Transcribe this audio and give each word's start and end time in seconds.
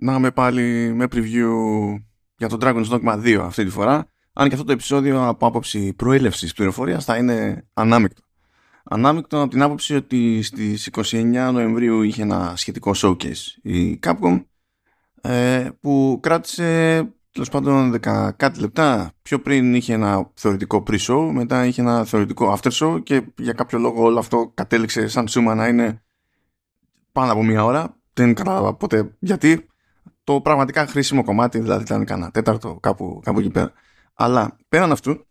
να 0.00 0.14
είμαι 0.14 0.30
πάλι 0.30 0.92
με 0.94 1.04
preview 1.12 1.52
για 2.36 2.48
το 2.48 2.58
Dragon's 2.60 2.88
Dogma 2.88 3.22
2 3.24 3.38
αυτή 3.42 3.64
τη 3.64 3.70
φορά. 3.70 4.06
Αν 4.32 4.48
και 4.48 4.54
αυτό 4.54 4.66
το 4.66 4.72
επεισόδιο 4.72 5.28
από 5.28 5.46
άποψη 5.46 5.92
προέλευσης 5.92 6.52
πληροφορίας 6.52 7.04
θα 7.04 7.16
είναι 7.16 7.66
ανάμεικτο. 7.72 8.22
Ανάμεικτο 8.84 9.40
από 9.40 9.50
την 9.50 9.62
άποψη 9.62 9.94
ότι 9.94 10.42
στις 10.42 10.90
29 10.92 11.50
Νοεμβρίου 11.52 12.02
είχε 12.02 12.22
ένα 12.22 12.52
σχετικό 12.56 12.92
showcase 12.96 13.62
η 13.62 13.98
Capcom 14.02 14.44
ε, 15.20 15.68
που 15.80 16.18
κράτησε 16.22 17.00
τέλος 17.30 17.48
πάντων 17.48 17.94
10 18.02 18.28
κάτι 18.36 18.60
λεπτά. 18.60 19.12
Πιο 19.22 19.40
πριν 19.40 19.74
είχε 19.74 19.92
ένα 19.92 20.30
θεωρητικό 20.34 20.82
pre-show, 20.86 21.30
μετά 21.32 21.66
είχε 21.66 21.80
ένα 21.80 22.04
θεωρητικό 22.04 22.58
after 22.58 22.70
show 22.70 23.02
και 23.02 23.22
για 23.38 23.52
κάποιο 23.52 23.78
λόγο 23.78 24.02
όλο 24.02 24.18
αυτό 24.18 24.50
κατέληξε 24.54 25.08
σαν 25.08 25.28
σούμα 25.28 25.54
να 25.54 25.68
είναι 25.68 26.02
πάνω 27.12 27.32
από 27.32 27.42
μία 27.42 27.64
ώρα. 27.64 27.96
Δεν 28.12 28.34
κατάλαβα 28.34 28.74
ποτέ 28.74 29.16
γιατί. 29.18 29.66
Το 30.28 30.40
πραγματικά 30.40 30.86
χρήσιμο 30.86 31.24
κομμάτι 31.24 31.58
δηλαδή 31.58 31.82
ήταν 31.82 32.04
κανένα 32.04 32.30
τέταρτο 32.30 32.78
κάπου, 32.82 33.20
κάπου 33.24 33.38
εκεί 33.38 33.50
πέρα. 33.50 33.72
Αλλά 34.14 34.56
πέραν 34.68 34.92
αυτού 34.92 35.26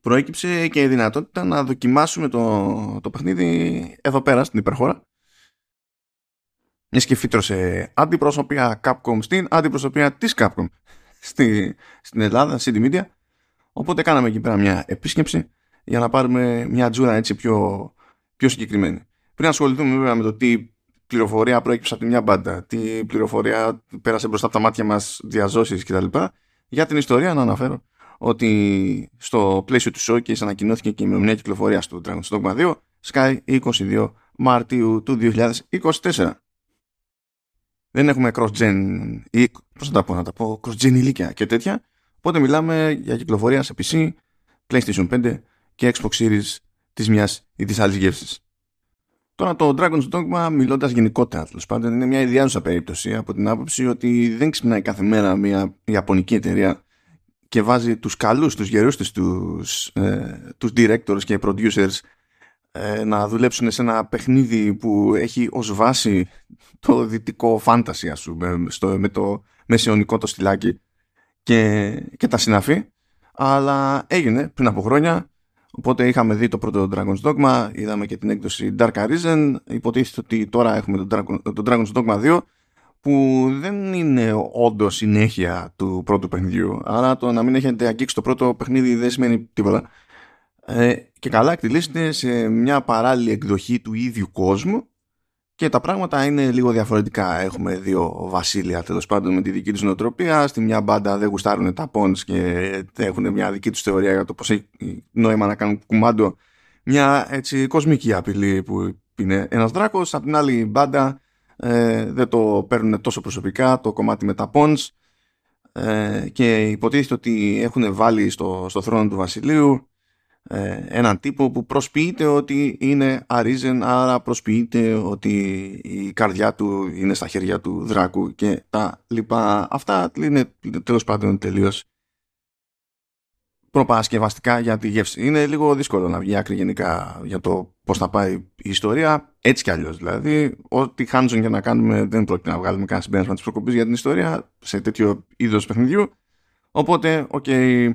προέκυψε 0.00 0.68
και 0.68 0.82
η 0.82 0.86
δυνατότητα 0.86 1.44
να 1.44 1.64
δοκιμάσουμε 1.64 2.28
το, 2.28 3.00
το 3.02 3.10
παιχνίδι 3.10 3.98
εδώ 4.02 4.22
πέρα 4.22 4.44
στην 4.44 4.58
υπερχώρα 4.58 5.02
μιας 6.88 7.04
και 7.04 7.14
φύτρωσε 7.14 7.90
αντιπροσωπεία 7.94 8.80
Capcom 8.84 9.18
στην 9.20 9.46
αντιπροσωπεία 9.50 10.12
της 10.12 10.34
Capcom 10.36 10.66
στη, 11.20 11.76
στην 12.02 12.20
Ελλάδα, 12.20 12.58
CD 12.60 12.90
Media. 12.90 13.06
Οπότε 13.72 14.02
κάναμε 14.02 14.28
εκεί 14.28 14.40
πέρα 14.40 14.56
μια 14.56 14.84
επίσκεψη 14.86 15.50
για 15.84 15.98
να 15.98 16.08
πάρουμε 16.08 16.66
μια 16.70 16.90
τζούρα 16.90 17.14
έτσι 17.14 17.34
πιο, 17.34 17.94
πιο 18.36 18.48
συγκεκριμένη. 18.48 19.06
Πριν 19.34 19.48
ασχοληθούμε 19.48 19.96
βέβαια 19.96 20.14
με 20.14 20.22
το 20.22 20.34
τι 20.34 20.71
πληροφορία 21.12 21.60
προέκυψε 21.60 21.94
από 21.94 22.02
τη 22.02 22.08
μια 22.08 22.22
μπάντα, 22.22 22.64
τι 22.64 23.04
πληροφορία 23.04 23.82
πέρασε 24.02 24.28
μπροστά 24.28 24.46
από 24.46 24.54
τα 24.54 24.60
μάτια 24.60 24.84
μας 24.84 25.20
διαζώσεις 25.24 25.84
κτλ. 25.84 26.18
Για 26.68 26.86
την 26.86 26.96
ιστορία 26.96 27.34
να 27.34 27.42
αναφέρω 27.42 27.82
ότι 28.18 29.10
στο 29.16 29.62
πλαίσιο 29.66 29.90
του 29.90 30.00
showcase 30.00 30.40
ανακοινώθηκε 30.40 30.90
και 30.90 31.02
η 31.02 31.06
ημερομηνία 31.06 31.34
κυκλοφορία 31.34 31.80
του 31.80 32.00
Dragon's 32.04 32.28
Dogma 32.28 32.56
2 32.56 32.74
Sky 33.12 33.36
22 33.46 34.10
Μαρτίου 34.38 35.02
του 35.02 35.18
2024 35.20 36.30
δεν 37.92 38.08
έχουμε 38.08 38.30
cross-gen 38.34 38.74
ή 39.30 39.50
πώς 39.78 39.88
να 39.88 39.92
τα 39.92 40.04
πω, 40.04 40.14
να 40.14 40.22
τα 40.22 40.32
πω 40.32 40.60
cross-gen 40.64 40.92
ηλίκια 40.92 41.32
και 41.32 41.46
τέτοια. 41.46 41.82
Οπότε 42.16 42.38
μιλάμε 42.38 42.98
για 43.02 43.16
κυκλοφορία 43.16 43.62
σε 43.62 43.74
PC, 43.76 44.12
PlayStation 44.66 45.08
5 45.08 45.42
και 45.74 45.92
Xbox 45.94 46.08
Series 46.08 46.56
της 46.92 47.08
μιας 47.08 47.46
ή 47.56 47.64
της 47.64 47.78
άλλης 47.78 47.96
γεύσης. 47.96 48.41
Τώρα 49.34 49.56
το 49.56 49.74
Dragon's 49.78 50.08
Dogma 50.10 50.48
μιλώντας 50.52 50.90
γενικότερα 50.90 51.44
τέλος 51.44 51.66
πάντων 51.66 51.92
είναι 51.92 52.06
μια 52.06 52.20
ιδιάζουσα 52.20 52.60
περίπτωση 52.60 53.14
από 53.14 53.34
την 53.34 53.48
άποψη 53.48 53.86
ότι 53.86 54.34
δεν 54.36 54.50
ξυπνάει 54.50 54.82
κάθε 54.82 55.02
μέρα 55.02 55.36
μια 55.36 55.74
ιαπωνική 55.84 56.34
εταιρεία 56.34 56.82
και 57.48 57.62
βάζει 57.62 57.96
τους 57.96 58.16
καλούς, 58.16 58.56
τους 58.56 58.68
γερούς 58.68 58.96
της, 58.96 59.10
τους, 59.10 59.86
ε, 59.86 60.54
τους 60.58 60.72
directors 60.76 61.24
και 61.24 61.38
producers 61.42 61.98
ε, 62.72 63.04
να 63.04 63.28
δουλέψουν 63.28 63.70
σε 63.70 63.82
ένα 63.82 64.06
παιχνίδι 64.06 64.74
που 64.74 65.14
έχει 65.14 65.48
ως 65.50 65.74
βάση 65.74 66.28
το 66.78 67.04
δυτικό 67.04 67.58
φάνταση 67.58 68.10
ας 68.10 68.22
πούμε, 68.22 68.70
στο, 68.70 68.98
με 68.98 69.08
το 69.08 69.42
μεσαιωνικό 69.66 70.18
το 70.18 70.26
στυλάκι 70.26 70.80
και, 71.42 71.90
και 72.16 72.28
τα 72.28 72.36
συναφή. 72.36 72.84
Αλλά 73.34 74.04
έγινε 74.06 74.48
πριν 74.48 74.66
από 74.68 74.80
χρόνια 74.80 75.30
οπότε 75.72 76.08
είχαμε 76.08 76.34
δει 76.34 76.48
το 76.48 76.58
πρώτο 76.58 76.88
Dragon's 76.94 77.20
Dogma 77.22 77.70
είδαμε 77.72 78.06
και 78.06 78.16
την 78.16 78.30
έκδοση 78.30 78.74
Dark 78.78 78.92
Arisen. 78.92 79.54
Υποτίθεται 79.68 80.20
ότι 80.20 80.46
τώρα 80.46 80.76
έχουμε 80.76 81.04
το, 81.04 81.06
Dragon, 81.10 81.52
το 81.54 81.62
Dragon's 81.66 81.92
Dogma 81.92 82.22
2 82.24 82.40
που 83.00 83.48
δεν 83.60 83.92
είναι 83.92 84.32
όντως 84.52 84.96
συνέχεια 84.96 85.72
του 85.76 86.02
πρώτου 86.04 86.28
παιχνιδιού. 86.28 86.80
Άρα 86.84 87.16
το 87.16 87.32
να 87.32 87.42
μην 87.42 87.54
έχετε 87.54 87.86
αγγίξει 87.86 88.14
το 88.14 88.22
πρώτο 88.22 88.54
παιχνίδι 88.54 88.94
δεν 88.94 89.10
σημαίνει 89.10 89.48
τίποτα. 89.52 89.90
Ε, 90.66 90.94
και 91.18 91.28
καλά 91.28 91.52
εκτελήσεται 91.52 92.12
σε 92.12 92.48
μια 92.48 92.80
παράλληλη 92.82 93.30
εκδοχή 93.30 93.80
του 93.80 93.94
ίδιου 93.94 94.28
κόσμου 94.32 94.86
και 95.62 95.68
τα 95.68 95.80
πράγματα 95.80 96.24
είναι 96.24 96.50
λίγο 96.50 96.70
διαφορετικά. 96.70 97.40
Έχουμε 97.40 97.76
δύο 97.76 98.26
βασίλεια 98.28 98.82
τέλος 98.82 99.06
πάντων 99.06 99.34
με 99.34 99.42
τη 99.42 99.50
δική 99.50 99.72
τους 99.72 99.82
νοοτροπία. 99.82 100.46
Στη 100.46 100.60
μια 100.60 100.80
μπάντα 100.80 101.18
δεν 101.18 101.28
γουστάρουν 101.28 101.74
τα 101.74 101.88
πόντ 101.88 102.16
και 102.24 102.84
έχουν 102.96 103.32
μια 103.32 103.52
δική 103.52 103.70
τους 103.70 103.82
θεωρία 103.82 104.12
για 104.12 104.24
το 104.24 104.34
πώς 104.34 104.50
έχει 104.50 104.68
νόημα 105.10 105.46
να 105.46 105.54
κάνουν 105.54 105.80
κουμάντο. 105.86 106.36
Μια 106.84 107.26
έτσι 107.30 107.66
κοσμική 107.66 108.12
απειλή 108.12 108.62
που 108.62 108.96
είναι 109.18 109.46
ένας 109.50 109.70
δράκος. 109.70 110.14
Απ' 110.14 110.24
την 110.24 110.36
άλλη 110.36 110.64
μπάντα 110.64 111.20
ε, 111.56 112.12
δεν 112.12 112.28
το 112.28 112.66
παίρνουν 112.68 113.00
τόσο 113.00 113.20
προσωπικά 113.20 113.80
το 113.80 113.92
κομμάτι 113.92 114.24
με 114.24 114.34
τα 114.34 114.48
πόντ. 114.48 114.78
Ε, 115.72 116.28
και 116.32 116.68
υποτίθεται 116.68 117.14
ότι 117.14 117.60
έχουν 117.62 117.94
βάλει 117.94 118.30
στο, 118.30 118.66
στο 118.68 118.82
θρόνο 118.82 119.08
του 119.08 119.16
βασιλείου 119.16 119.88
ε, 120.48 120.84
έναν 120.88 121.20
τύπο 121.20 121.50
που 121.50 121.66
προσποιείται 121.66 122.26
ότι 122.26 122.76
είναι 122.80 123.24
αρίζεν 123.26 123.82
άρα 123.82 124.20
προσποιείται 124.20 124.94
ότι 124.94 125.30
η 125.84 126.12
καρδιά 126.12 126.54
του 126.54 126.86
είναι 126.94 127.14
στα 127.14 127.26
χέρια 127.26 127.60
του 127.60 127.84
δράκου 127.84 128.34
και 128.34 128.64
τα 128.70 129.04
λοιπά. 129.06 129.68
Αυτά 129.70 130.10
είναι 130.16 130.52
τέλος 130.84 131.04
πάντων 131.04 131.38
τελείως 131.38 131.84
προπαρασκευαστικά 133.72 134.58
για 134.58 134.78
τη 134.78 134.88
γεύση. 134.88 135.26
Είναι 135.26 135.46
λίγο 135.46 135.74
δύσκολο 135.74 136.08
να 136.08 136.18
βγει 136.18 136.36
άκρη 136.36 136.54
γενικά 136.54 137.20
για 137.24 137.40
το 137.40 137.74
πώς 137.84 137.98
θα 137.98 138.08
πάει 138.08 138.32
η 138.56 138.70
ιστορία. 138.70 139.34
Έτσι 139.40 139.62
κι 139.62 139.70
αλλιώς 139.70 139.96
δηλαδή 139.96 140.56
ό,τι 140.68 141.04
hands-on 141.04 141.40
και 141.40 141.48
να 141.48 141.60
κάνουμε 141.60 142.04
δεν 142.04 142.24
πρόκειται 142.24 142.50
να 142.50 142.58
βγάλουμε 142.58 142.84
κανένα 142.84 143.04
συμπέρασμα 143.04 143.34
της 143.34 143.42
προκοπής 143.42 143.74
για 143.74 143.84
την 143.84 143.92
ιστορία 143.92 144.52
σε 144.58 144.80
τέτοιο 144.80 145.26
είδος 145.36 145.66
παιχνιδιού. 145.66 146.12
Οπότε 146.70 147.26
OK 147.30 147.44
okay, 147.48 147.90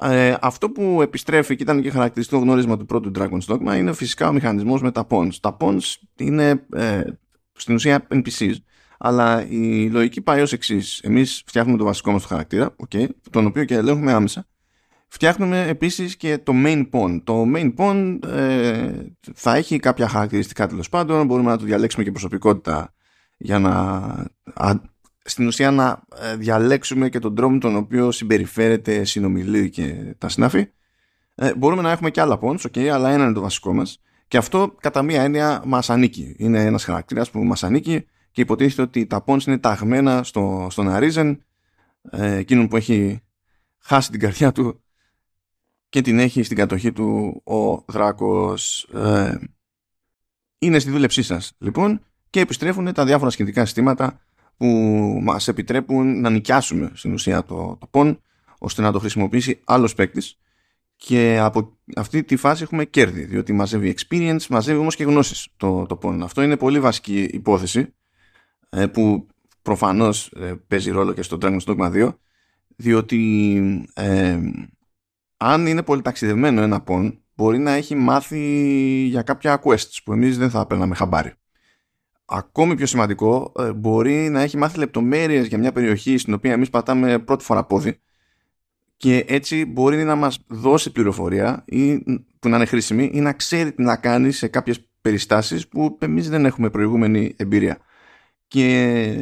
ε, 0.00 0.34
αυτό 0.40 0.70
που 0.70 1.02
επιστρέφει 1.02 1.56
και 1.56 1.62
ήταν 1.62 1.82
και 1.82 1.90
χαρακτηριστικό 1.90 2.40
γνώρισμα 2.40 2.76
του 2.76 2.86
πρώτου 2.86 3.10
Dragon's 3.18 3.46
Dogma 3.46 3.76
είναι 3.76 3.92
φυσικά 3.92 4.28
ο 4.28 4.32
μηχανισμός 4.32 4.82
με 4.82 4.90
τα 4.90 5.06
pawns. 5.10 5.34
Τα 5.40 5.56
pawns 5.60 5.94
είναι 6.16 6.66
ε, 6.72 7.00
στην 7.52 7.74
ουσία 7.74 8.06
NPCs, 8.10 8.54
αλλά 8.98 9.46
η 9.48 9.90
λογική 9.90 10.20
πάει 10.20 10.40
ως 10.40 10.52
εξής. 10.52 11.00
Εμείς 11.00 11.42
φτιάχνουμε 11.46 11.78
το 11.78 11.84
βασικό 11.84 12.12
μας 12.12 12.22
το 12.22 12.28
χαρακτήρα, 12.28 12.74
okay, 12.86 13.06
τον 13.30 13.46
οποίο 13.46 13.64
και 13.64 13.74
ελέγχουμε 13.74 14.12
άμεσα. 14.12 14.46
Φτιάχνουμε 15.08 15.66
επίσης 15.68 16.16
και 16.16 16.38
το 16.38 16.52
main 16.64 16.88
pawn. 16.90 17.20
Το 17.24 17.44
main 17.54 17.74
pawn 17.76 18.18
ε, 18.26 18.92
θα 19.34 19.54
έχει 19.54 19.78
κάποια 19.78 20.08
χαρακτηριστικά 20.08 20.66
τέλος 20.66 20.88
πάντων, 20.88 21.26
μπορούμε 21.26 21.50
να 21.50 21.58
το 21.58 21.64
διαλέξουμε 21.64 22.04
και 22.04 22.10
προσωπικότητα 22.10 22.94
για 23.36 23.58
να 23.58 23.72
στην 25.26 25.46
ουσία 25.46 25.70
να 25.70 26.02
ε, 26.22 26.36
διαλέξουμε 26.36 27.08
και 27.08 27.18
τον 27.18 27.34
τρόπο 27.34 27.58
τον 27.58 27.76
οποίο 27.76 28.10
συμπεριφέρεται, 28.10 29.04
συνομιλεί 29.04 29.70
και 29.70 30.14
τα 30.18 30.28
συνάφη. 30.28 30.68
Ε, 31.34 31.54
μπορούμε 31.54 31.82
να 31.82 31.90
έχουμε 31.90 32.10
και 32.10 32.20
άλλα 32.20 32.38
pawns, 32.42 32.60
okay, 32.60 32.86
αλλά 32.86 33.10
ένα 33.10 33.24
είναι 33.24 33.32
το 33.32 33.40
βασικό 33.40 33.72
μας. 33.72 34.00
Και 34.28 34.36
αυτό 34.36 34.74
κατά 34.80 35.02
μία 35.02 35.22
έννοια 35.22 35.62
μας 35.66 35.90
ανήκει. 35.90 36.34
Είναι 36.38 36.64
ένας 36.64 36.84
χαρακτήρας 36.84 37.30
που 37.30 37.44
μας 37.44 37.62
ανήκει 37.62 38.06
και 38.30 38.40
υποτίθεται 38.40 38.82
ότι 38.82 39.06
τα 39.06 39.24
pawns 39.26 39.46
είναι 39.46 39.58
ταγμένα 39.58 40.22
στο, 40.22 40.66
στον 40.70 40.86
Arisen, 40.90 41.36
ε, 42.10 42.36
εκείνον 42.36 42.68
που 42.68 42.76
έχει 42.76 43.20
χάσει 43.78 44.10
την 44.10 44.20
καρδιά 44.20 44.52
του 44.52 44.82
και 45.88 46.00
την 46.00 46.18
έχει 46.18 46.42
στην 46.42 46.56
κατοχή 46.56 46.92
του 46.92 47.40
ο 47.44 47.84
Δράκος. 47.92 48.88
Ε, 48.94 49.38
είναι 50.58 50.78
στη 50.78 50.90
δούλεψή 50.90 51.22
σας 51.22 51.52
λοιπόν 51.58 52.00
και 52.30 52.40
επιστρέφουν 52.40 52.92
τα 52.92 53.04
διάφορα 53.04 53.30
σχετικά 53.30 53.64
συστήματα 53.64 54.20
που 54.56 54.66
μας 55.22 55.48
επιτρέπουν 55.48 56.20
να 56.20 56.30
νοικιάσουμε 56.30 56.90
στην 56.94 57.12
ουσία 57.12 57.44
το, 57.44 57.78
το 57.80 57.88
PON 57.90 58.16
ώστε 58.58 58.82
να 58.82 58.92
το 58.92 58.98
χρησιμοποιήσει 58.98 59.60
άλλος 59.64 59.94
παίκτης. 59.94 60.38
και 60.96 61.38
από 61.40 61.78
αυτή 61.96 62.24
τη 62.24 62.36
φάση 62.36 62.62
έχουμε 62.62 62.84
κέρδη 62.84 63.24
διότι 63.24 63.52
μαζεύει 63.52 63.96
experience, 63.98 64.46
μαζεύει 64.48 64.78
όμως 64.78 64.96
και 64.96 65.04
γνώσεις 65.04 65.48
το, 65.56 65.86
το 65.86 65.98
PON. 66.02 66.20
Αυτό 66.22 66.42
είναι 66.42 66.56
πολύ 66.56 66.80
βασική 66.80 67.22
υπόθεση 67.22 67.94
ε, 68.68 68.86
που 68.86 69.26
προφανώς 69.62 70.32
ε, 70.36 70.54
παίζει 70.66 70.90
ρόλο 70.90 71.12
και 71.12 71.22
στο 71.22 71.38
Dragon's 71.40 71.64
Dogma 71.64 71.92
2 71.92 72.14
διότι 72.76 73.62
ε, 73.94 74.38
αν 75.36 75.66
είναι 75.66 75.82
πολύ 75.82 76.02
ταξιδευμένο 76.02 76.62
ένα 76.62 76.84
PON 76.86 77.12
μπορεί 77.34 77.58
να 77.58 77.72
έχει 77.72 77.94
μάθει 77.94 78.38
για 79.08 79.22
κάποια 79.22 79.60
quests 79.64 79.98
που 80.04 80.12
εμείς 80.12 80.38
δεν 80.38 80.50
θα 80.50 80.66
παίρναμε 80.66 80.94
χαμπάρι 80.94 81.32
ακόμη 82.26 82.74
πιο 82.74 82.86
σημαντικό, 82.86 83.52
ε, 83.58 83.72
μπορεί 83.72 84.28
να 84.28 84.40
έχει 84.40 84.56
μάθει 84.56 84.78
λεπτομέρειες 84.78 85.46
για 85.46 85.58
μια 85.58 85.72
περιοχή 85.72 86.18
στην 86.18 86.34
οποία 86.34 86.52
εμείς 86.52 86.70
πατάμε 86.70 87.18
πρώτη 87.18 87.44
φορά 87.44 87.64
πόδι 87.64 88.00
και 88.96 89.24
έτσι 89.28 89.64
μπορεί 89.64 90.04
να 90.04 90.14
μας 90.14 90.38
δώσει 90.46 90.92
πληροφορία 90.92 91.64
ή, 91.66 91.98
που 92.38 92.48
να 92.48 92.56
είναι 92.56 92.64
χρήσιμη 92.64 93.10
ή 93.12 93.20
να 93.20 93.32
ξέρει 93.32 93.72
τι 93.72 93.82
να 93.82 93.96
κάνει 93.96 94.32
σε 94.32 94.48
κάποιες 94.48 94.88
περιστάσεις 95.00 95.68
που 95.68 95.98
εμείς 96.00 96.28
δεν 96.28 96.44
έχουμε 96.44 96.70
προηγούμενη 96.70 97.34
εμπειρία. 97.36 97.78
Και 98.48 99.14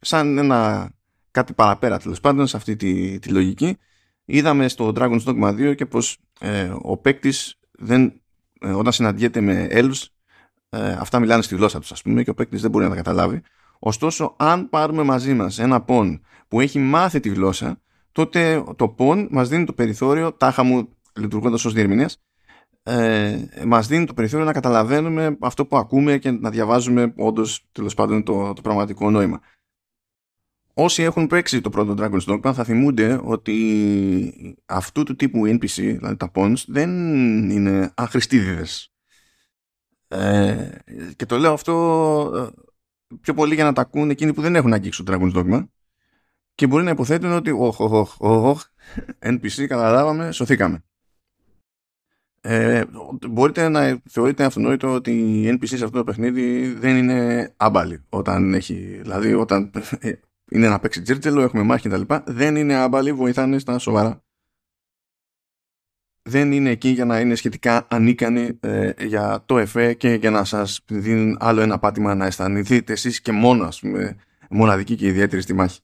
σαν 0.00 0.38
ένα 0.38 0.90
κάτι 1.30 1.52
παραπέρα 1.52 1.98
τέλος 1.98 2.20
πάντων 2.20 2.46
σε 2.46 2.56
αυτή 2.56 2.76
τη, 2.76 3.18
τη 3.18 3.28
λογική 3.28 3.76
είδαμε 4.24 4.68
στο 4.68 4.92
Dragon's 4.96 5.24
Dogma 5.24 5.70
2 5.70 5.74
και 5.76 5.86
πως 5.86 6.18
ε, 6.40 6.72
ο 6.82 6.96
παίκτης 6.96 7.58
δεν, 7.70 8.20
ε, 8.60 8.70
όταν 8.70 8.92
συναντιέται 8.92 9.40
με 9.40 9.68
elves 9.70 10.04
ε, 10.74 10.92
αυτά 10.92 11.18
μιλάνε 11.18 11.42
στη 11.42 11.54
γλώσσα 11.54 11.80
τους, 11.80 11.92
ας 11.92 12.02
πούμε, 12.02 12.22
και 12.22 12.30
ο 12.30 12.34
παίκτης 12.34 12.60
δεν 12.60 12.70
μπορεί 12.70 12.84
να 12.84 12.90
τα 12.90 12.96
καταλάβει. 12.96 13.42
Ωστόσο, 13.78 14.34
αν 14.38 14.68
πάρουμε 14.68 15.02
μαζί 15.02 15.34
μας 15.34 15.58
ένα 15.58 15.80
πον 15.80 16.22
που 16.48 16.60
έχει 16.60 16.78
μάθει 16.78 17.20
τη 17.20 17.28
γλώσσα, 17.28 17.80
τότε 18.12 18.64
το 18.76 18.88
πον 18.88 19.28
μας 19.30 19.48
δίνει 19.48 19.64
το 19.64 19.72
περιθώριο, 19.72 20.32
τάχα 20.32 20.62
μου 20.62 20.88
λειτουργώντας 21.18 21.64
ως 21.64 21.72
διερμηνέας, 21.72 22.22
ε, 22.82 23.38
μας 23.66 23.86
δίνει 23.86 24.04
το 24.04 24.14
περιθώριο 24.14 24.46
να 24.46 24.52
καταλαβαίνουμε 24.52 25.36
αυτό 25.40 25.66
που 25.66 25.76
ακούμε 25.76 26.18
και 26.18 26.30
να 26.30 26.50
διαβάζουμε 26.50 27.12
όντως 27.16 27.68
τέλος 27.72 27.94
πάντων 27.94 28.22
το, 28.22 28.52
το 28.52 28.62
πραγματικό 28.62 29.10
νόημα. 29.10 29.40
Όσοι 30.74 31.02
έχουν 31.02 31.26
παίξει 31.26 31.60
το 31.60 31.70
πρώτο 31.70 31.94
Dragon's 31.98 32.24
Dogma 32.26 32.52
θα 32.54 32.64
θυμούνται 32.64 33.20
ότι 33.24 34.56
αυτού 34.66 35.02
του 35.02 35.16
τύπου 35.16 35.46
NPC, 35.46 35.74
δηλαδή 35.74 36.16
τα 36.16 36.30
Pons, 36.34 36.54
δεν 36.66 36.90
είναι 37.50 37.92
αχρηστίδιδες. 37.94 38.91
Ε, 40.12 40.70
και 41.16 41.26
το 41.26 41.38
λέω 41.38 41.52
αυτό 41.52 41.72
ε, 42.36 43.16
πιο 43.20 43.34
πολύ 43.34 43.54
για 43.54 43.64
να 43.64 43.72
τα 43.72 43.80
ακούν 43.80 44.10
εκείνοι 44.10 44.32
που 44.32 44.40
δεν 44.40 44.56
έχουν 44.56 44.72
αγγίξει 44.72 45.02
το 45.02 45.12
Dragon's 45.12 45.34
Dogma 45.34 45.66
και 46.54 46.66
μπορεί 46.66 46.84
να 46.84 46.90
υποθέτουν 46.90 47.32
ότι 47.32 47.50
οχ, 47.50 47.80
οχ, 47.80 48.16
οχ, 48.20 48.62
NPC 49.18 49.66
καταλάβαμε, 49.66 50.32
σωθήκαμε. 50.32 50.84
Ε, 52.40 52.84
μπορείτε 53.30 53.68
να 53.68 54.00
θεωρείτε 54.08 54.44
αυτονόητο 54.44 54.92
ότι 54.92 55.10
οι 55.10 55.58
NPC 55.58 55.66
σε 55.66 55.84
αυτό 55.84 55.98
το 55.98 56.04
παιχνίδι 56.04 56.72
δεν 56.72 56.96
είναι 56.96 57.52
άμπαλοι 57.56 58.04
όταν 58.08 58.54
έχει, 58.54 58.98
δηλαδή 59.02 59.34
όταν 59.34 59.70
ε, 59.98 60.12
είναι 60.50 60.68
να 60.68 60.78
παίξει 60.78 61.02
τζέρτζελο, 61.02 61.40
έχουμε 61.40 61.62
μάχη 61.62 61.88
κτλ. 61.88 62.14
Δεν 62.24 62.56
είναι 62.56 62.74
άμπαλοι, 62.74 63.12
βοηθάνε 63.12 63.58
στα 63.58 63.78
σοβαρά. 63.78 64.22
Δεν 66.22 66.52
είναι 66.52 66.70
εκεί 66.70 66.88
για 66.88 67.04
να 67.04 67.20
είναι 67.20 67.34
σχετικά 67.34 67.86
ανίκανοι 67.90 68.58
ε, 68.60 68.92
για 69.06 69.42
το 69.46 69.58
εφέ 69.58 69.94
και 69.94 70.14
για 70.14 70.30
να 70.30 70.44
σας 70.44 70.80
δίνουν 70.86 71.36
άλλο 71.40 71.60
ένα 71.60 71.78
πάτημα 71.78 72.14
να 72.14 72.26
αισθανθείτε 72.26 72.92
εσείς 72.92 73.20
και 73.20 73.32
μόνο 73.32 73.64
ας 73.64 73.80
πούμε, 73.80 74.16
μοναδική 74.50 74.96
και 74.96 75.06
ιδιαίτερη 75.06 75.42
στη 75.42 75.52
μάχη. 75.52 75.80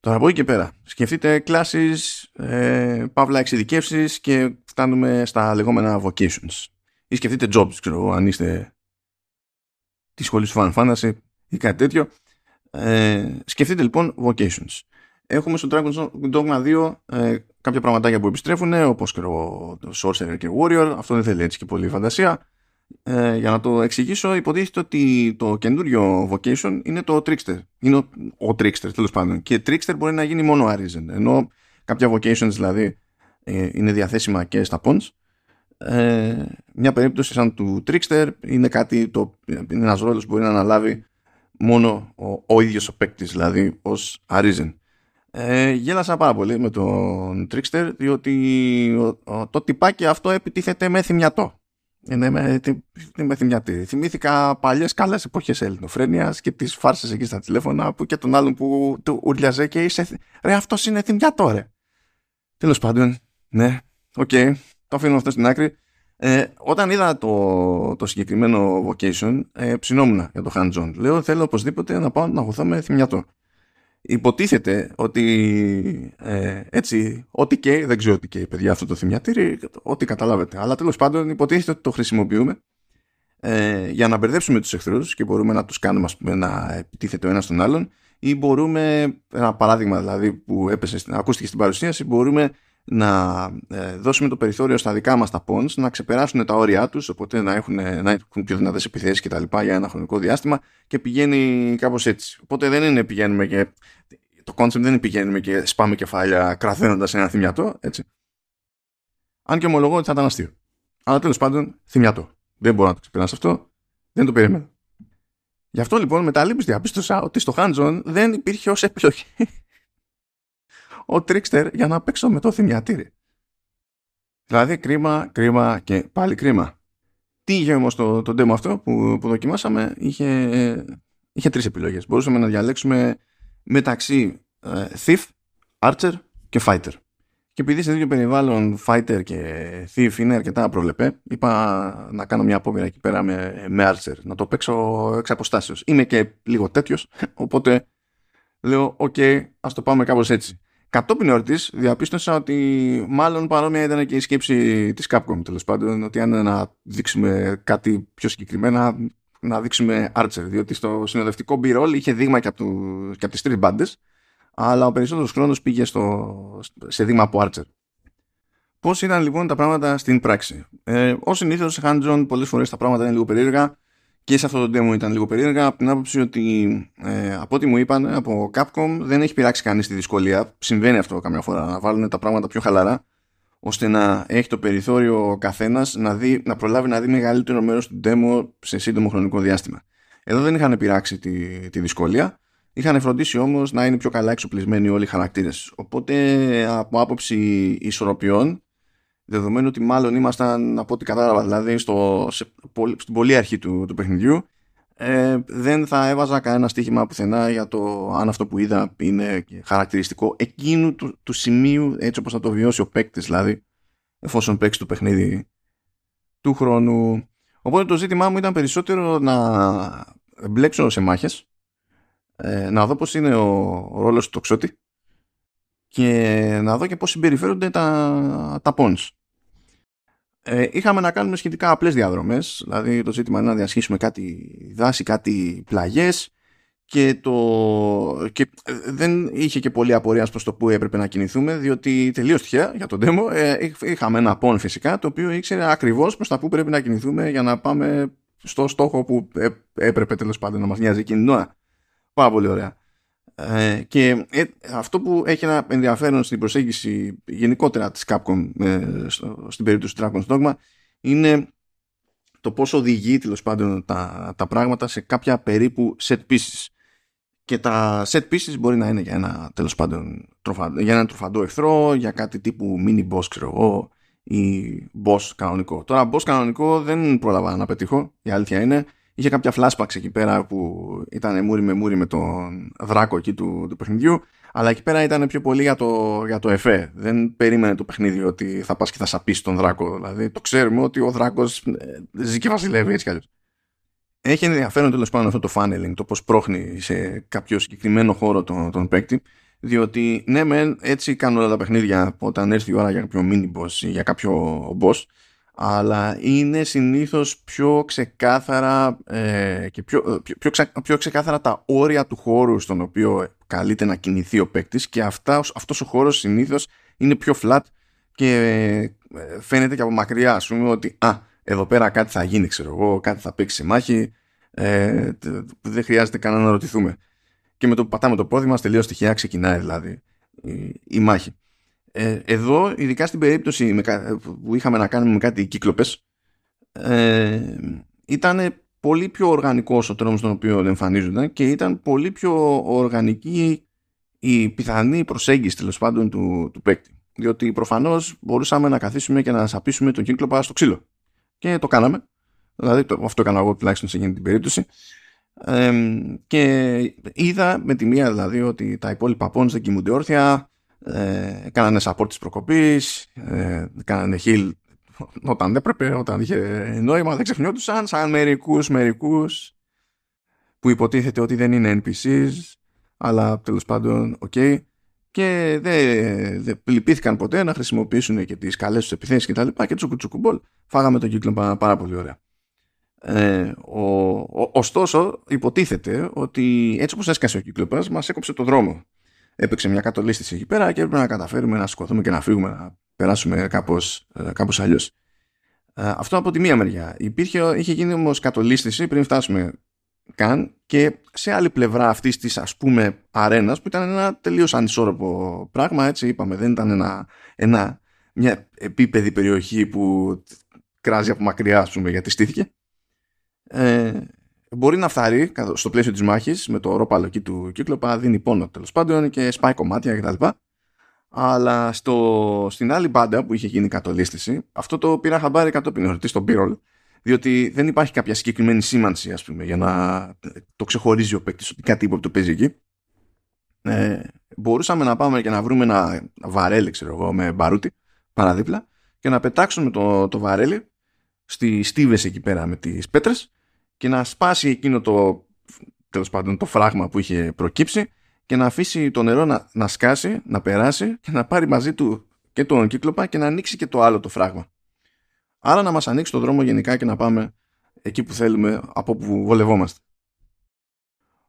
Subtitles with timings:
[0.00, 6.66] Τώρα από εκεί και πέρα, σκεφτείτε κλάσεις, ε, παύλα εξειδικεύσεις και φτάνουμε στα λεγόμενα vocations.
[7.08, 8.74] Ή σκεφτείτε jobs, ξέρω αν είστε
[10.14, 11.12] της σχολής του Final Fantasy
[11.48, 12.08] ή κάτι τέτοιο.
[12.70, 14.80] Ε, σκεφτείτε λοιπόν vocations.
[15.32, 20.94] Έχουμε στο Dragon's Dogma 2 ε, κάποια πραγματάκια που επιστρέφουν, όπως το Sorcerer και Warrior.
[20.96, 22.46] Αυτό δεν θέλει έτσι και πολύ φαντασία.
[23.02, 27.58] Ε, για να το εξηγήσω, υποτίθεται ότι το καινούριο vocation είναι το trickster.
[27.78, 29.42] Είναι ο, ο trickster, τέλος πάντων.
[29.42, 31.08] Και trickster μπορεί να γίνει μόνο arisen.
[31.08, 31.48] Ενώ
[31.84, 32.98] κάποια vocations δηλαδή
[33.44, 35.08] ε, είναι διαθέσιμα και στα pons.
[35.78, 36.44] Ε,
[36.74, 41.04] μια περίπτωση σαν του trickster είναι κάτι το, είναι ένας ρόλος που μπορεί να αναλάβει
[41.58, 44.74] μόνο ο, ο ίδιος ο παίκτης, δηλαδή ως arisen.
[45.30, 49.14] Ε, γέλασα πάρα πολύ με τον trickster διότι
[49.50, 51.60] το τυπάκι αυτό επιτίθεται με θυμιατό
[52.08, 52.60] είναι με,
[53.16, 53.84] με θυμιατή.
[53.84, 58.54] Θυμήθηκα παλιές καλές εποχές Ελληνοφρένειας και τις φάρσες εκεί στα τηλέφωνα που και τον άλλον
[58.54, 60.18] που του ούρλιαζε και είσαι.
[60.42, 61.70] Ρε, αυτός είναι θυμιατό, ρε.
[62.56, 63.16] Τέλος πάντων,
[63.48, 63.78] ναι,
[64.16, 64.52] OK, okay,
[64.88, 65.74] το αφήνω αυτό στην άκρη.
[66.16, 70.92] Ε, όταν είδα το, το συγκεκριμένο vocation, ε, ψηνόμουν για το hands-on.
[70.96, 73.24] Λέω, θέλω οπωσδήποτε να πάω να αγωθώ με θυμιατό
[74.00, 80.04] υποτίθεται ότι ε, έτσι, ό,τι και, δεν ξέρω τι και παιδιά αυτό το θυμιατήρι, ό,τι
[80.04, 80.58] καταλάβετε.
[80.60, 82.58] Αλλά τέλος πάντων υποτίθεται ότι το χρησιμοποιούμε
[83.40, 87.26] ε, για να μπερδέψουμε τους εχθρούς και μπορούμε να τους κάνουμε ας πούμε, να επιτίθεται
[87.26, 92.50] ο ένας τον άλλον ή μπορούμε, ένα παράδειγμα δηλαδή που έπεσε, ακούστηκε στην παρουσίαση, μπορούμε
[92.84, 97.08] να ε, δώσουμε το περιθώριο στα δικά μας τα pawns να ξεπεράσουν τα όρια τους
[97.08, 101.74] οπότε να έχουν, να έχουν πιο δυνατές επιθέσεις κτλ για ένα χρονικό διάστημα και πηγαίνει
[101.78, 102.38] κάπως έτσι.
[102.42, 103.66] Οπότε δεν είναι πηγαίνουμε και
[104.44, 108.04] το concept δεν είναι πηγαίνουμε και σπάμε κεφάλια κραθένοντας ένα θυμιατό έτσι.
[109.42, 110.50] Αν και ομολογώ ότι θα ήταν αστείο.
[111.02, 112.30] Αλλά τέλος πάντων θυμιατό.
[112.56, 113.70] Δεν μπορώ να το ξεπεράσω αυτό.
[114.12, 114.70] Δεν το περίμενα
[115.70, 119.24] Γι' αυτό λοιπόν με τα λύπης διαπίστωσα ότι στο hands δεν υπήρχε ως επιλογή
[121.10, 123.12] ο Trickster για να παίξω με το θυμιατήρι.
[124.46, 126.78] Δηλαδή κρίμα, κρίμα και πάλι κρίμα.
[127.44, 130.26] Τι είχε όμως το, το demo αυτό που, που δοκιμάσαμε, είχε,
[131.32, 132.06] είχε τρεις επιλογές.
[132.06, 133.16] Μπορούσαμε να διαλέξουμε
[133.62, 135.24] μεταξύ ε, Thief,
[135.78, 136.12] Archer
[136.48, 136.92] και Fighter.
[137.52, 142.56] Και επειδή σε demo περιβάλλον Fighter και Thief είναι αρκετά προβλεπέ, είπα να κάνω μια
[142.56, 145.82] απόπειρα εκεί πέρα με, με Archer, να το παίξω εξ αποστάσεως.
[145.86, 147.86] Είμαι και λίγο τέτοιος, οπότε
[148.60, 150.60] λέω, OK, okay, ας το πάμε κάπως έτσι.
[150.90, 156.02] Κατόπιν εορτής διαπίστωσα ότι μάλλον παρόμοια ήταν και η σκέψη της Capcom τέλος πάντων.
[156.02, 158.96] Ότι αν να δείξουμε κάτι πιο συγκεκριμένα,
[159.40, 160.42] να δείξουμε Archer.
[160.42, 164.00] Διότι στο συνοδευτικό B-roll είχε δείγμα και από, τους, και από τις τρεις μπάντες,
[164.54, 167.64] αλλά ο περισσότερος χρόνος πήγε στο, σε δείγμα από Archer.
[168.80, 172.76] Πώς ήταν λοιπόν τα πράγματα στην πράξη; Ε, Ω συνήθως σε hands-on, πολλές φορές τα
[172.76, 173.78] πράγματα είναι λίγο περίεργα
[174.30, 176.66] και σε αυτό το demo ήταν λίγο περίεργα από την άποψη ότι
[177.02, 180.54] ε, από ό,τι μου είπαν από Capcom δεν έχει πειράξει κανείς τη δυσκολία.
[180.58, 183.04] Συμβαίνει αυτό καμιά φορά να βάλουν τα πράγματα πιο χαλαρά
[183.60, 187.88] ώστε να έχει το περιθώριο ο καθένας να, δει, να προλάβει να δει μεγαλύτερο μέρος
[187.88, 189.82] του demo σε σύντομο χρονικό διάστημα.
[190.24, 192.38] Εδώ δεν είχαν πειράξει τη, τη δυσκολία.
[192.72, 195.72] Είχαν φροντίσει όμως να είναι πιο καλά εξοπλισμένοι όλοι οι χαρακτήρες.
[195.74, 197.36] Οπότε από άποψη
[197.80, 198.62] ισορροπιών
[199.30, 202.52] δεδομένου ότι μάλλον ήμασταν από ό,τι κατάλαβα δηλαδή στο, σε,
[202.98, 204.44] στην πολύ αρχή του, του παιχνιδιού
[204.94, 210.36] ε, δεν θα έβαζα κανένα στοίχημα πουθενά για το αν αυτό που είδα είναι χαρακτηριστικό
[210.38, 213.64] εκείνου του, του σημείου έτσι όπως θα το βιώσει ο παίκτης δηλαδή
[214.18, 215.48] εφόσον παίξει το παιχνίδι
[216.40, 217.28] του χρόνου
[217.62, 220.14] οπότε το ζήτημά μου ήταν περισσότερο να
[220.50, 221.48] μπλέξω σε μάχες
[222.36, 224.78] ε, να δω πως είναι ο, ο ρόλος του τοξότη
[225.88, 229.08] και να δω και πώς συμπεριφέρονται τα, τα pawns.
[230.42, 235.02] Ε, είχαμε να κάνουμε σχετικά απλές διαδρομές, δηλαδή το ζήτημα είναι να διασχίσουμε κάτι δάση,
[235.04, 236.32] κάτι πλαγιές
[236.84, 238.50] και, το, και
[238.86, 242.86] δεν είχε και πολλή απορία προς το που έπρεπε να κινηθούμε διότι τελείως τυχαία για
[242.86, 246.70] τον demo ε, είχαμε ένα πόν φυσικά το οποίο ήξερε ακριβώς προς τα που πρέπει
[246.70, 249.28] να κινηθούμε για να πάμε στο στόχο που
[249.74, 251.56] έπρεπε τέλος πάντων να μας νοιάζει εκείνη την ώρα.
[252.12, 252.79] Πάρα πολύ ωραία.
[253.48, 259.46] Ε, και ε, αυτό που έχει ένα ενδιαφέρον στην προσέγγιση γενικότερα της Capcom ε, στο,
[259.50, 260.52] στην περίπτωση του Dragon's Dogma
[261.00, 261.48] είναι
[262.40, 266.66] το πώς οδηγεί τέλος πάντων τα, τα πράγματα σε κάποια περίπου set pieces.
[267.44, 270.28] Και τα set pieces μπορεί να είναι για ένα τέλος πάντων
[270.78, 273.90] για ένα τροφαντό εχθρό, για κάτι τύπου mini boss ξέρω εγώ
[274.22, 274.72] ή
[275.04, 275.84] boss κανονικό.
[275.84, 280.46] Τώρα boss κανονικό δεν πρόλαβα να πετύχω, η αλήθεια είναι είχε κάποια flashbacks εκεί πέρα
[280.46, 285.02] που ήταν μούρι με μούρι με τον δράκο εκεί του, του παιχνιδιού αλλά εκεί πέρα
[285.02, 286.90] ήταν πιο πολύ για το, για το εφέ.
[286.94, 289.94] Δεν περίμενε το παιχνίδι ότι θα πας και θα σαπίσει τον δράκο.
[289.94, 293.28] Δηλαδή το ξέρουμε ότι ο δράκος ε, ζει και βασιλεύει έτσι κι αλλιώς.
[294.20, 298.70] Έχει ενδιαφέρον τέλος πάντων αυτό το funneling, το πώς πρόχνει σε κάποιο συγκεκριμένο χώρο τον,
[298.70, 299.22] τον παίκτη,
[299.60, 303.60] διότι ναι, μεν έτσι κάνουν όλα τα παιχνίδια όταν έρθει η ώρα για κάποιο mini
[303.60, 305.02] boss ή για κάποιο boss,
[305.54, 311.62] αλλά είναι συνήθως πιο ξεκάθαρα ε, και πιο, ε, πιο, πιο, ξε, πιο, ξεκάθαρα τα
[311.66, 316.18] όρια του χώρου στον οποίο καλείται να κινηθεί ο παίκτης και αυτάς, αυτός ο χώρος
[316.18, 316.66] συνήθως
[316.96, 317.60] είναι πιο flat
[318.14, 318.34] και
[319.14, 322.68] ε, φαίνεται και από μακριά ας πούμε ότι α, εδώ πέρα κάτι θα γίνει ξέρω
[322.68, 324.12] εγώ, κάτι θα παίξει σε μάχη
[324.50, 325.10] ε,
[325.60, 326.96] δεν χρειάζεται καν να ρωτηθούμε
[327.56, 330.02] και με το που πατάμε το πόδι μας τελείως τυχαία ξεκινάει δηλαδή
[330.42, 331.30] η, η μάχη.
[331.30, 331.39] ε,
[332.24, 333.80] εδώ, ειδικά στην περίπτωση
[334.44, 336.04] που είχαμε να κάνουμε με κάτι κύκλοπες,
[336.72, 337.56] ε,
[338.04, 343.64] ήταν πολύ πιο οργανικός ο τρόπος τον οποίο εμφανίζονταν και ήταν πολύ πιο οργανική
[344.18, 346.90] η πιθανή προσέγγιση τέλος πάντων του, του παίκτη.
[347.14, 350.86] Διότι προφανώς μπορούσαμε να καθίσουμε και να σαπίσουμε τον κύκλοπα στο ξύλο.
[351.38, 352.04] Και το κάναμε.
[352.56, 354.66] Δηλαδή, το, αυτό έκανα εγώ τουλάχιστον σε εκείνη την περίπτωση.
[355.44, 355.72] Ε,
[356.26, 356.78] και
[357.12, 360.50] είδα με τη μία δηλαδή ότι τα υπόλοιπα πόντς δεν κοιμούνται όρθια,
[360.84, 364.50] ε, κάνανε support της προκοπής, ε, κάνανε heal
[365.22, 366.36] όταν έπρεπε, όταν είχε
[366.82, 369.54] νόημα, δεν ξεχνιόντουσαν σαν μερικούς μερικούς
[370.58, 372.30] που υποτίθεται ότι δεν είναι NPCs,
[372.96, 374.58] αλλά τέλος πάντων, ok,
[375.10, 379.66] και δεν δε λυπήθηκαν ποτέ να χρησιμοποιήσουν και τις καλές τους επιθέσεις και τα λοιπά
[379.66, 382.18] και τσουκουτσουκουμπολ φάγαμε τον κύκλο πάρα, πάρα πολύ ωραία.
[383.02, 383.82] Ε, ο,
[384.18, 388.84] ο, ωστόσο υποτίθεται ότι έτσι όπως έσκασε ο κύκλοπας μας έκοψε το δρόμο
[389.40, 392.76] έπαιξε μια κατολίσθηση εκεί πέρα και έπρεπε να καταφέρουμε να σκοτωθούμε και να φύγουμε, να
[392.96, 394.86] περάσουμε κάπως, ε, κάπως αλλιώς.
[395.74, 396.94] Ε, αυτό από τη μία μεριά.
[396.98, 399.52] Υπήρχε, είχε γίνει όμως κατολίσθηση πριν φτάσουμε
[400.14, 405.48] καν και σε άλλη πλευρά αυτής της ας πούμε αρένας που ήταν ένα τελείως ανισόρροπο
[405.52, 407.80] πράγμα έτσι είπαμε δεν ήταν ένα, ένα,
[408.14, 410.14] μια επίπεδη περιοχή που
[410.80, 412.52] κράζει από μακριά ας πούμε γιατί στήθηκε
[413.44, 413.92] ε,
[414.56, 418.48] μπορεί να φθαρεί στο πλαίσιο της μάχης με το ρόπαλο εκεί του κύκλοπα, δίνει πόνο
[418.48, 420.24] τέλος πάντων και σπάει κομμάτια κτλ.
[421.08, 426.08] Αλλά στο, στην άλλη μπάντα που είχε γίνει κατολίσθηση, αυτό το πήρα χαμπάρι κατόπιν εορτή
[426.08, 426.56] στον Πύρολ,
[427.02, 429.70] διότι δεν υπάρχει κάποια συγκεκριμένη σήμανση, ας πούμε, για να
[430.56, 432.54] το ξεχωρίζει ο παίκτης ότι κάτι το παίζει εκεί.
[433.62, 434.00] Ε,
[434.36, 437.70] μπορούσαμε να πάμε και να βρούμε ένα βαρέλι, ξέρω εγώ, με μπαρούτι
[438.12, 438.66] παραδίπλα
[438.98, 440.66] και να πετάξουμε το, το βαρέλι
[441.24, 443.32] στις στίβες εκεί πέρα με τις πέτρες
[443.80, 445.26] και να σπάσει εκείνο το,
[445.90, 447.92] τέλος πάντων, το φράγμα που είχε προκύψει
[448.26, 452.08] και να αφήσει το νερό να, να σκάσει, να περάσει και να πάρει μαζί του
[452.32, 454.46] και τον κύκλοπα και να ανοίξει και το άλλο το φράγμα.
[455.38, 457.34] Άρα να μας ανοίξει το δρόμο γενικά και να πάμε
[457.82, 459.80] εκεί που θέλουμε, από που βολευόμαστε.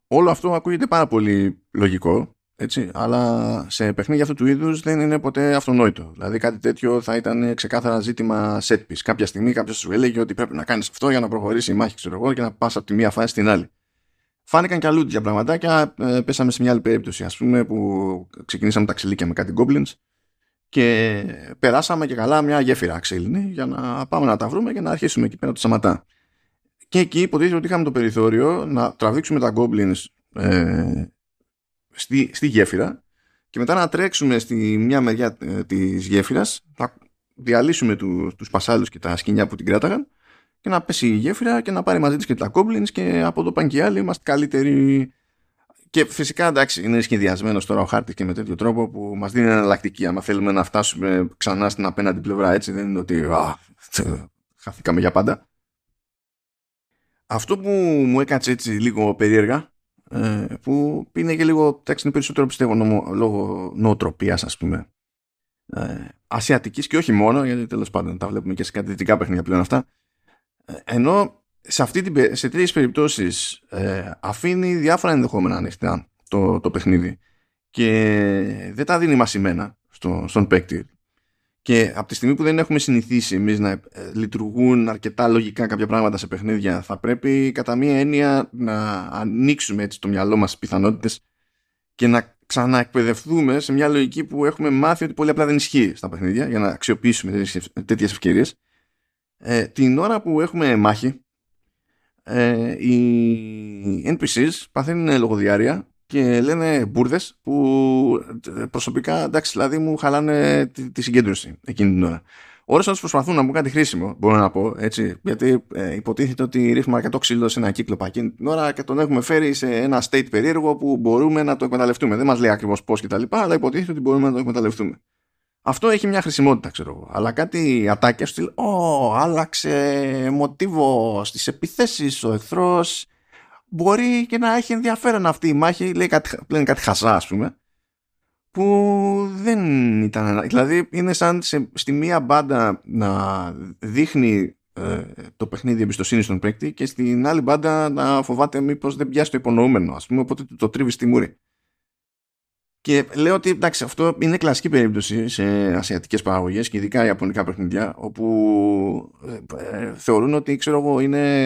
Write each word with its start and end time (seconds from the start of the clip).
Όλο 0.07 0.29
αυτό 0.29 0.53
ακούγεται 0.53 0.87
πάρα 0.87 1.07
πολύ 1.07 1.63
λογικό 1.71 2.35
έτσι, 2.55 2.89
αλλά 2.93 3.65
σε 3.69 3.93
παιχνίδια 3.93 4.23
αυτού 4.23 4.35
του 4.35 4.45
είδους 4.45 4.79
δεν 4.79 4.99
είναι 4.99 5.19
ποτέ 5.19 5.55
αυτονόητο. 5.55 6.11
Δηλαδή 6.13 6.37
κάτι 6.37 6.59
τέτοιο 6.59 7.01
θα 7.01 7.15
ήταν 7.15 7.53
ξεκάθαρα 7.53 7.99
ζήτημα 7.99 8.61
set 8.61 8.77
piece. 8.77 9.01
Κάποια 9.03 9.25
στιγμή 9.25 9.53
κάποιος 9.53 9.77
σου 9.77 9.91
έλεγε 9.91 10.19
ότι 10.19 10.33
πρέπει 10.33 10.55
να 10.55 10.63
κάνεις 10.63 10.89
αυτό 10.89 11.09
για 11.09 11.19
να 11.19 11.27
προχωρήσει 11.27 11.71
η 11.71 11.73
μάχη, 11.73 11.95
ξέρω 11.95 12.15
εγώ, 12.15 12.33
και 12.33 12.41
να 12.41 12.51
πας 12.51 12.75
από 12.75 12.85
τη 12.85 12.93
μία 12.93 13.09
φάση 13.09 13.27
στην 13.27 13.47
άλλη. 13.47 13.69
Φάνηκαν 14.43 14.79
και 14.79 14.87
αλλού 14.87 15.01
τέτοια 15.01 15.21
πραγματάκια. 15.21 15.93
Ε, 15.99 16.21
πέσαμε 16.21 16.51
σε 16.51 16.61
μια 16.61 16.71
άλλη 16.71 16.81
περίπτωση, 16.81 17.23
ας 17.23 17.37
πούμε, 17.37 17.65
που 17.65 18.27
ξεκινήσαμε 18.45 18.85
τα 18.85 18.93
ξυλίκια 18.93 19.27
με 19.27 19.33
κάτι 19.33 19.53
goblins 19.57 19.93
και 20.71 21.23
περάσαμε 21.59 22.05
και 22.05 22.15
καλά 22.15 22.41
μια 22.41 22.59
γέφυρα 22.59 22.99
ξύλινη 22.99 23.49
για 23.51 23.65
να 23.65 24.07
πάμε 24.07 24.25
να 24.25 24.37
τα 24.37 24.47
βρούμε 24.47 24.73
και 24.73 24.81
να 24.81 24.91
αρχίσουμε 24.91 25.25
εκεί 25.25 25.37
πέρα 25.37 25.51
το 25.51 25.59
σταματά. 25.59 26.05
Και 26.87 26.99
εκεί 26.99 27.21
υποτίθεται 27.21 27.55
ότι 27.55 27.65
είχαμε 27.65 27.83
το 27.83 27.91
περιθώριο 27.91 28.65
να 28.65 28.93
τραβήξουμε 28.95 29.39
τα 29.39 29.53
goblins 29.55 29.95
ε, 30.33 31.05
στη, 31.91 32.29
στη 32.33 32.47
γέφυρα 32.47 33.03
και 33.49 33.59
μετά 33.59 33.73
να 33.73 33.89
τρέξουμε 33.89 34.39
στη 34.39 34.77
μια 34.77 35.01
μεριά 35.01 35.37
ε, 35.39 35.63
της 35.63 36.05
γέφυρας 36.05 36.61
να 36.77 36.93
διαλύσουμε 37.35 37.95
του, 37.95 38.31
τους 38.37 38.49
πασάλους 38.49 38.89
και 38.89 38.99
τα 38.99 39.15
σκηνιά 39.15 39.47
που 39.47 39.55
την 39.55 39.65
κράταγαν 39.65 40.07
και 40.61 40.69
να 40.69 40.81
πέσει 40.81 41.07
η 41.07 41.15
γέφυρα 41.15 41.61
και 41.61 41.71
να 41.71 41.83
πάρει 41.83 41.99
μαζί 41.99 42.15
της 42.15 42.25
και 42.25 42.35
τα 42.35 42.51
goblins 42.53 42.89
και 42.91 43.21
από 43.25 43.41
εδώ 43.41 43.51
πάνε 43.51 43.67
και 43.67 43.83
άλλοι 43.83 43.99
είμαστε 43.99 44.23
καλύτεροι. 44.31 45.13
Και 45.89 46.05
φυσικά 46.05 46.47
εντάξει 46.47 46.83
είναι 46.83 47.01
σχεδιασμένος 47.01 47.65
τώρα 47.65 47.81
ο 47.81 47.85
χάρτης 47.85 48.13
και 48.13 48.25
με 48.25 48.33
τέτοιο 48.33 48.55
τρόπο 48.55 48.89
που 48.89 49.13
μας 49.17 49.31
δίνει 49.31 49.47
εναλλακτική. 49.47 50.05
Άμα 50.05 50.21
θέλουμε 50.21 50.51
να 50.51 50.63
φτάσουμε 50.63 51.29
ξανά 51.37 51.69
στην 51.69 51.85
απέναντι 51.85 52.19
πλευρά 52.19 52.53
έτσι 52.53 52.71
δεν 52.71 52.87
είναι 52.89 52.99
ότι 52.99 53.23
α, 53.23 53.59
χαθήκαμε 54.63 54.99
για 54.99 55.11
πάντα. 55.11 55.49
Αυτό 57.25 57.57
που 57.57 57.69
μου 58.07 58.19
έκατσε 58.19 58.51
έτσι 58.51 58.69
λίγο 58.69 59.15
περίεργα 59.15 59.55
ε, 59.55 59.70
που 60.61 61.05
είναι 61.13 61.35
και 61.35 61.43
λίγο, 61.43 61.79
εντάξει 61.79 62.03
είναι 62.03 62.13
περισσότερο 62.13 62.47
πιστεύω 62.47 62.75
νομο, 62.75 63.13
λόγω 63.13 63.71
νοοτροπίας 63.75 64.43
ας 64.43 64.57
πούμε. 64.57 64.87
Ε, 65.73 66.07
ασιατικής 66.27 66.87
και 66.87 66.97
όχι 66.97 67.11
μόνο 67.11 67.45
γιατί 67.45 67.67
τέλος 67.67 67.89
πάντων 67.89 68.17
τα 68.17 68.27
βλέπουμε 68.27 68.53
και 68.53 68.63
σε 68.63 68.71
κάτι 68.71 68.89
δυτικά 68.89 69.17
παιχνίδια 69.17 69.43
πλέον 69.43 69.59
αυτά. 69.59 69.87
Ε, 70.65 70.73
ενώ 70.83 71.43
σε, 71.61 71.81
αυτή 71.81 72.01
την, 72.01 72.35
σε 72.35 72.49
τέτοιες 72.49 72.71
περιπτώσεις 72.71 73.61
ε, 73.69 74.11
αφήνει 74.19 74.75
διάφορα 74.75 75.13
ενδεχόμενα 75.13 75.55
ανοιχτά 75.55 76.09
το, 76.27 76.59
το 76.59 76.71
παιχνίδι 76.71 77.19
και 77.69 78.71
δεν 78.73 78.85
τα 78.85 78.99
δίνει 78.99 79.15
μασημένα 79.15 79.77
στο, 79.89 80.25
στον 80.27 80.47
παίκτη 80.47 80.85
και 81.61 81.93
από 81.95 82.07
τη 82.07 82.15
στιγμή 82.15 82.35
που 82.35 82.43
δεν 82.43 82.59
έχουμε 82.59 82.79
συνηθίσει 82.79 83.35
εμείς 83.35 83.59
να 83.59 83.69
ε, 83.69 83.81
λειτουργούν 84.13 84.89
αρκετά 84.89 85.27
λογικά 85.27 85.67
κάποια 85.67 85.87
πράγματα 85.87 86.17
σε 86.17 86.27
παιχνίδια 86.27 86.81
θα 86.81 86.97
πρέπει 86.99 87.51
κατά 87.51 87.75
μία 87.75 87.99
έννοια 87.99 88.49
να 88.51 88.91
ανοίξουμε 89.11 89.83
έτσι 89.83 89.99
το 89.99 90.07
μυαλό 90.07 90.35
μας 90.35 90.57
πιθανότητες 90.57 91.25
και 91.95 92.07
να 92.07 92.37
ξαναεκπαιδευτούμε 92.45 93.59
σε 93.59 93.73
μια 93.73 93.87
λογική 93.87 94.23
που 94.23 94.45
έχουμε 94.45 94.69
μάθει 94.69 95.03
ότι 95.03 95.13
πολύ 95.13 95.29
απλά 95.29 95.45
δεν 95.45 95.55
ισχύει 95.55 95.93
στα 95.95 96.09
παιχνίδια 96.09 96.47
για 96.47 96.59
να 96.59 96.67
αξιοποιήσουμε 96.67 97.43
τέτοιες 97.85 98.11
ευκαιρίες. 98.11 98.55
Ε, 99.37 99.67
την 99.67 99.97
ώρα 99.97 100.21
που 100.21 100.41
έχουμε 100.41 100.75
μάχη 100.75 101.21
ε, 102.23 102.71
οι 102.87 104.17
NPCs 104.19 104.49
παθαίνουν 104.71 105.19
λογοδιάρεια 105.19 105.90
και 106.11 106.41
λένε 106.41 106.85
μπουρδες 106.85 107.37
που 107.43 108.25
ε, 108.57 108.65
προσωπικά 108.65 109.23
εντάξει 109.23 109.51
δηλαδή 109.51 109.77
μου 109.77 109.97
χαλάνε 109.97 110.65
τη, 110.65 110.91
τη 110.91 111.01
συγκέντρωση 111.01 111.59
εκείνη 111.65 111.93
την 111.93 112.03
ώρα. 112.03 112.21
Ώρες 112.65 112.87
όταν 112.87 112.99
προσπαθούν 112.99 113.35
να 113.35 113.41
μου 113.41 113.51
κάτι 113.51 113.69
χρήσιμο, 113.69 114.15
μπορώ 114.17 114.37
να 114.37 114.49
πω, 114.49 114.73
έτσι, 114.77 115.19
γιατί 115.23 115.63
ε, 115.73 115.95
υποτίθεται 115.95 116.43
ότι 116.43 116.71
ρίχνουμε 116.71 116.97
αρκετό 116.97 117.17
ξύλο 117.17 117.47
σε 117.47 117.59
ένα 117.59 117.71
κύκλο 117.71 117.97
εκείνη 118.05 118.31
την 118.31 118.47
ώρα 118.47 118.71
και 118.71 118.83
τον 118.83 118.99
έχουμε 118.99 119.21
φέρει 119.21 119.53
σε 119.53 119.75
ένα 119.75 120.03
state 120.09 120.29
περίεργο 120.29 120.75
που 120.75 120.97
μπορούμε 120.97 121.43
να 121.43 121.55
το 121.55 121.65
εκμεταλλευτούμε. 121.65 122.15
Δεν 122.15 122.25
μας 122.25 122.39
λέει 122.39 122.49
ακριβώς 122.49 122.83
πώς 122.83 123.01
κτλ., 123.01 123.23
αλλά 123.29 123.53
υποτίθεται 123.53 123.91
ότι 123.91 124.01
μπορούμε 124.01 124.27
να 124.27 124.33
το 124.33 124.39
εκμεταλλευτούμε. 124.39 125.01
Αυτό 125.61 125.89
έχει 125.89 126.07
μια 126.07 126.21
χρησιμότητα, 126.21 126.69
ξέρω 126.69 126.89
εγώ. 126.89 127.09
Αλλά 127.11 127.31
κάτι 127.31 127.89
ατάκια 127.89 128.25
στυλ, 128.25 128.51
Ω, 128.55 129.13
άλλαξε 129.15 130.29
μοτίβος 130.31 131.27
στις 131.27 131.47
επιθέσεις 131.47 132.23
ο 132.23 132.33
εχθρός. 132.33 133.05
Μπορεί 133.73 134.25
και 134.25 134.37
να 134.37 134.55
έχει 134.55 134.73
ενδιαφέρον 134.73 135.25
αυτή 135.25 135.47
η 135.47 135.53
μάχη. 135.53 135.93
Λέει 135.93 136.07
κάτι, 136.07 136.37
λένε 136.47 136.63
κάτι 136.63 136.81
χαζά, 136.81 137.15
ας 137.15 137.27
πούμε. 137.27 137.55
Που 138.51 139.27
δεν 139.33 140.01
ήταν. 140.03 140.41
Δηλαδή, 140.41 140.87
είναι 140.91 141.13
σαν 141.13 141.41
σε, 141.41 141.69
στη 141.73 141.91
μία 141.91 142.19
μπάντα 142.19 142.81
να 142.85 143.51
δείχνει 143.79 144.55
ε, 144.73 145.01
το 145.37 145.47
παιχνίδι 145.47 145.81
εμπιστοσύνης 145.81 146.25
στον 146.25 146.39
παίκτη 146.39 146.73
και 146.73 146.85
στην 146.85 147.27
άλλη 147.27 147.41
μπάντα 147.41 147.89
να 147.89 148.21
φοβάται 148.23 148.59
μήπως 148.59 148.95
δεν 148.95 149.09
πιάσει 149.09 149.31
το 149.31 149.37
υπονοούμενο, 149.37 149.93
ας 149.93 150.05
πούμε. 150.05 150.19
Οπότε 150.21 150.45
το 150.57 150.69
τρίβεις 150.69 150.93
στη 150.93 151.05
μούρη. 151.05 151.39
Και 152.81 153.05
λέω 153.15 153.33
ότι 153.33 153.49
εντάξει, 153.49 153.83
αυτό 153.83 154.15
είναι 154.19 154.37
κλασική 154.37 154.69
περίπτωση 154.69 155.27
σε 155.27 155.73
ασιατικές 155.73 156.21
παραγωγές 156.21 156.69
και 156.69 156.77
ειδικά 156.77 157.05
ιαπωνικά 157.05 157.43
παιχνιδιά, 157.43 157.93
όπου 157.97 159.15
ε, 159.27 159.39
ε, 159.77 159.93
θεωρούν 159.95 160.33
ότι 160.33 160.55
ξέρω 160.55 160.77
εγώ 160.77 160.99
είναι 160.99 161.45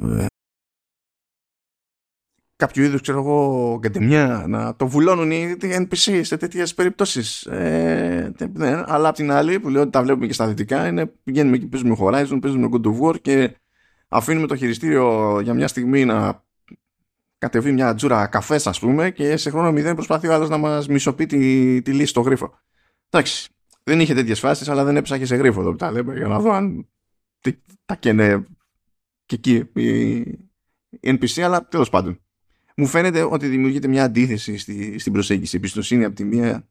ε, 0.00 0.26
κάποιο 2.58 2.84
είδους 2.84 3.00
ξέρω 3.00 3.18
εγώ 3.18 3.76
γκαντεμιά 3.78 4.44
να 4.48 4.76
το 4.76 4.86
βουλώνουν 4.86 5.30
οι 5.30 5.56
NPC 5.60 6.20
σε 6.22 6.36
τέτοιες 6.36 6.74
περιπτώσεις 6.74 7.46
ε, 7.46 8.32
ναι, 8.52 8.82
αλλά 8.86 9.08
απ' 9.08 9.14
την 9.14 9.30
άλλη 9.30 9.60
που 9.60 9.68
λέω 9.68 9.82
ότι 9.82 9.90
τα 9.90 10.02
βλέπουμε 10.02 10.26
και 10.26 10.32
στα 10.32 10.46
δυτικά 10.46 10.86
είναι 10.86 11.06
πηγαίνουμε 11.06 11.56
εκεί 11.56 11.66
παίζουμε 11.66 11.96
Horizon, 12.00 12.38
παίζουμε 12.40 12.68
God 12.72 12.86
of 12.86 13.00
War 13.00 13.20
και 13.20 13.56
αφήνουμε 14.08 14.46
το 14.46 14.56
χειριστήριο 14.56 15.40
για 15.40 15.54
μια 15.54 15.68
στιγμή 15.68 16.04
να 16.04 16.42
κατεβεί 17.38 17.72
μια 17.72 17.94
τζούρα 17.94 18.26
καφές, 18.26 18.66
ας 18.66 18.78
πούμε, 18.78 19.10
και 19.10 19.36
σε 19.36 19.50
χρόνο 19.50 19.72
μηδέν 19.72 19.94
προσπαθεί 19.94 20.28
ο 20.28 20.34
άλλος 20.34 20.48
να 20.48 20.56
μας 20.56 20.88
μισοποιεί 20.88 21.26
τη, 21.26 21.82
τη 21.82 21.92
λύση 21.92 22.06
στο 22.06 22.20
γρίφο. 22.20 22.58
Εντάξει. 23.10 23.48
Δεν 23.82 24.00
είχε 24.00 24.14
τέτοιες 24.14 24.40
φάσεις, 24.40 24.68
αλλά 24.68 24.84
δεν 24.84 24.96
έψαχε 24.96 25.24
σε 25.24 25.36
γρίφο 25.36 25.60
εδώ 25.60 25.74
τα 25.74 25.90
λέμε, 25.90 26.14
για 26.16 26.26
να 26.26 26.38
δω 26.40 26.52
αν 26.52 26.88
τα 27.84 27.94
καίνε 27.94 28.44
και 29.26 29.34
εκεί 29.34 29.54
η 31.00 31.16
NPC, 31.18 31.40
αλλά 31.40 31.68
τέλος 31.68 31.90
πάντων. 31.90 32.20
Μου 32.80 32.86
φαίνεται 32.86 33.22
ότι 33.22 33.46
δημιουργείται 33.46 33.88
μια 33.88 34.04
αντίθεση 34.04 34.58
στη, 34.58 34.98
στην 34.98 35.12
προσέγγιση. 35.12 35.56
Εμπιστοσύνη 35.56 36.04
από 36.04 36.14
τη 36.14 36.24
μία, 36.24 36.68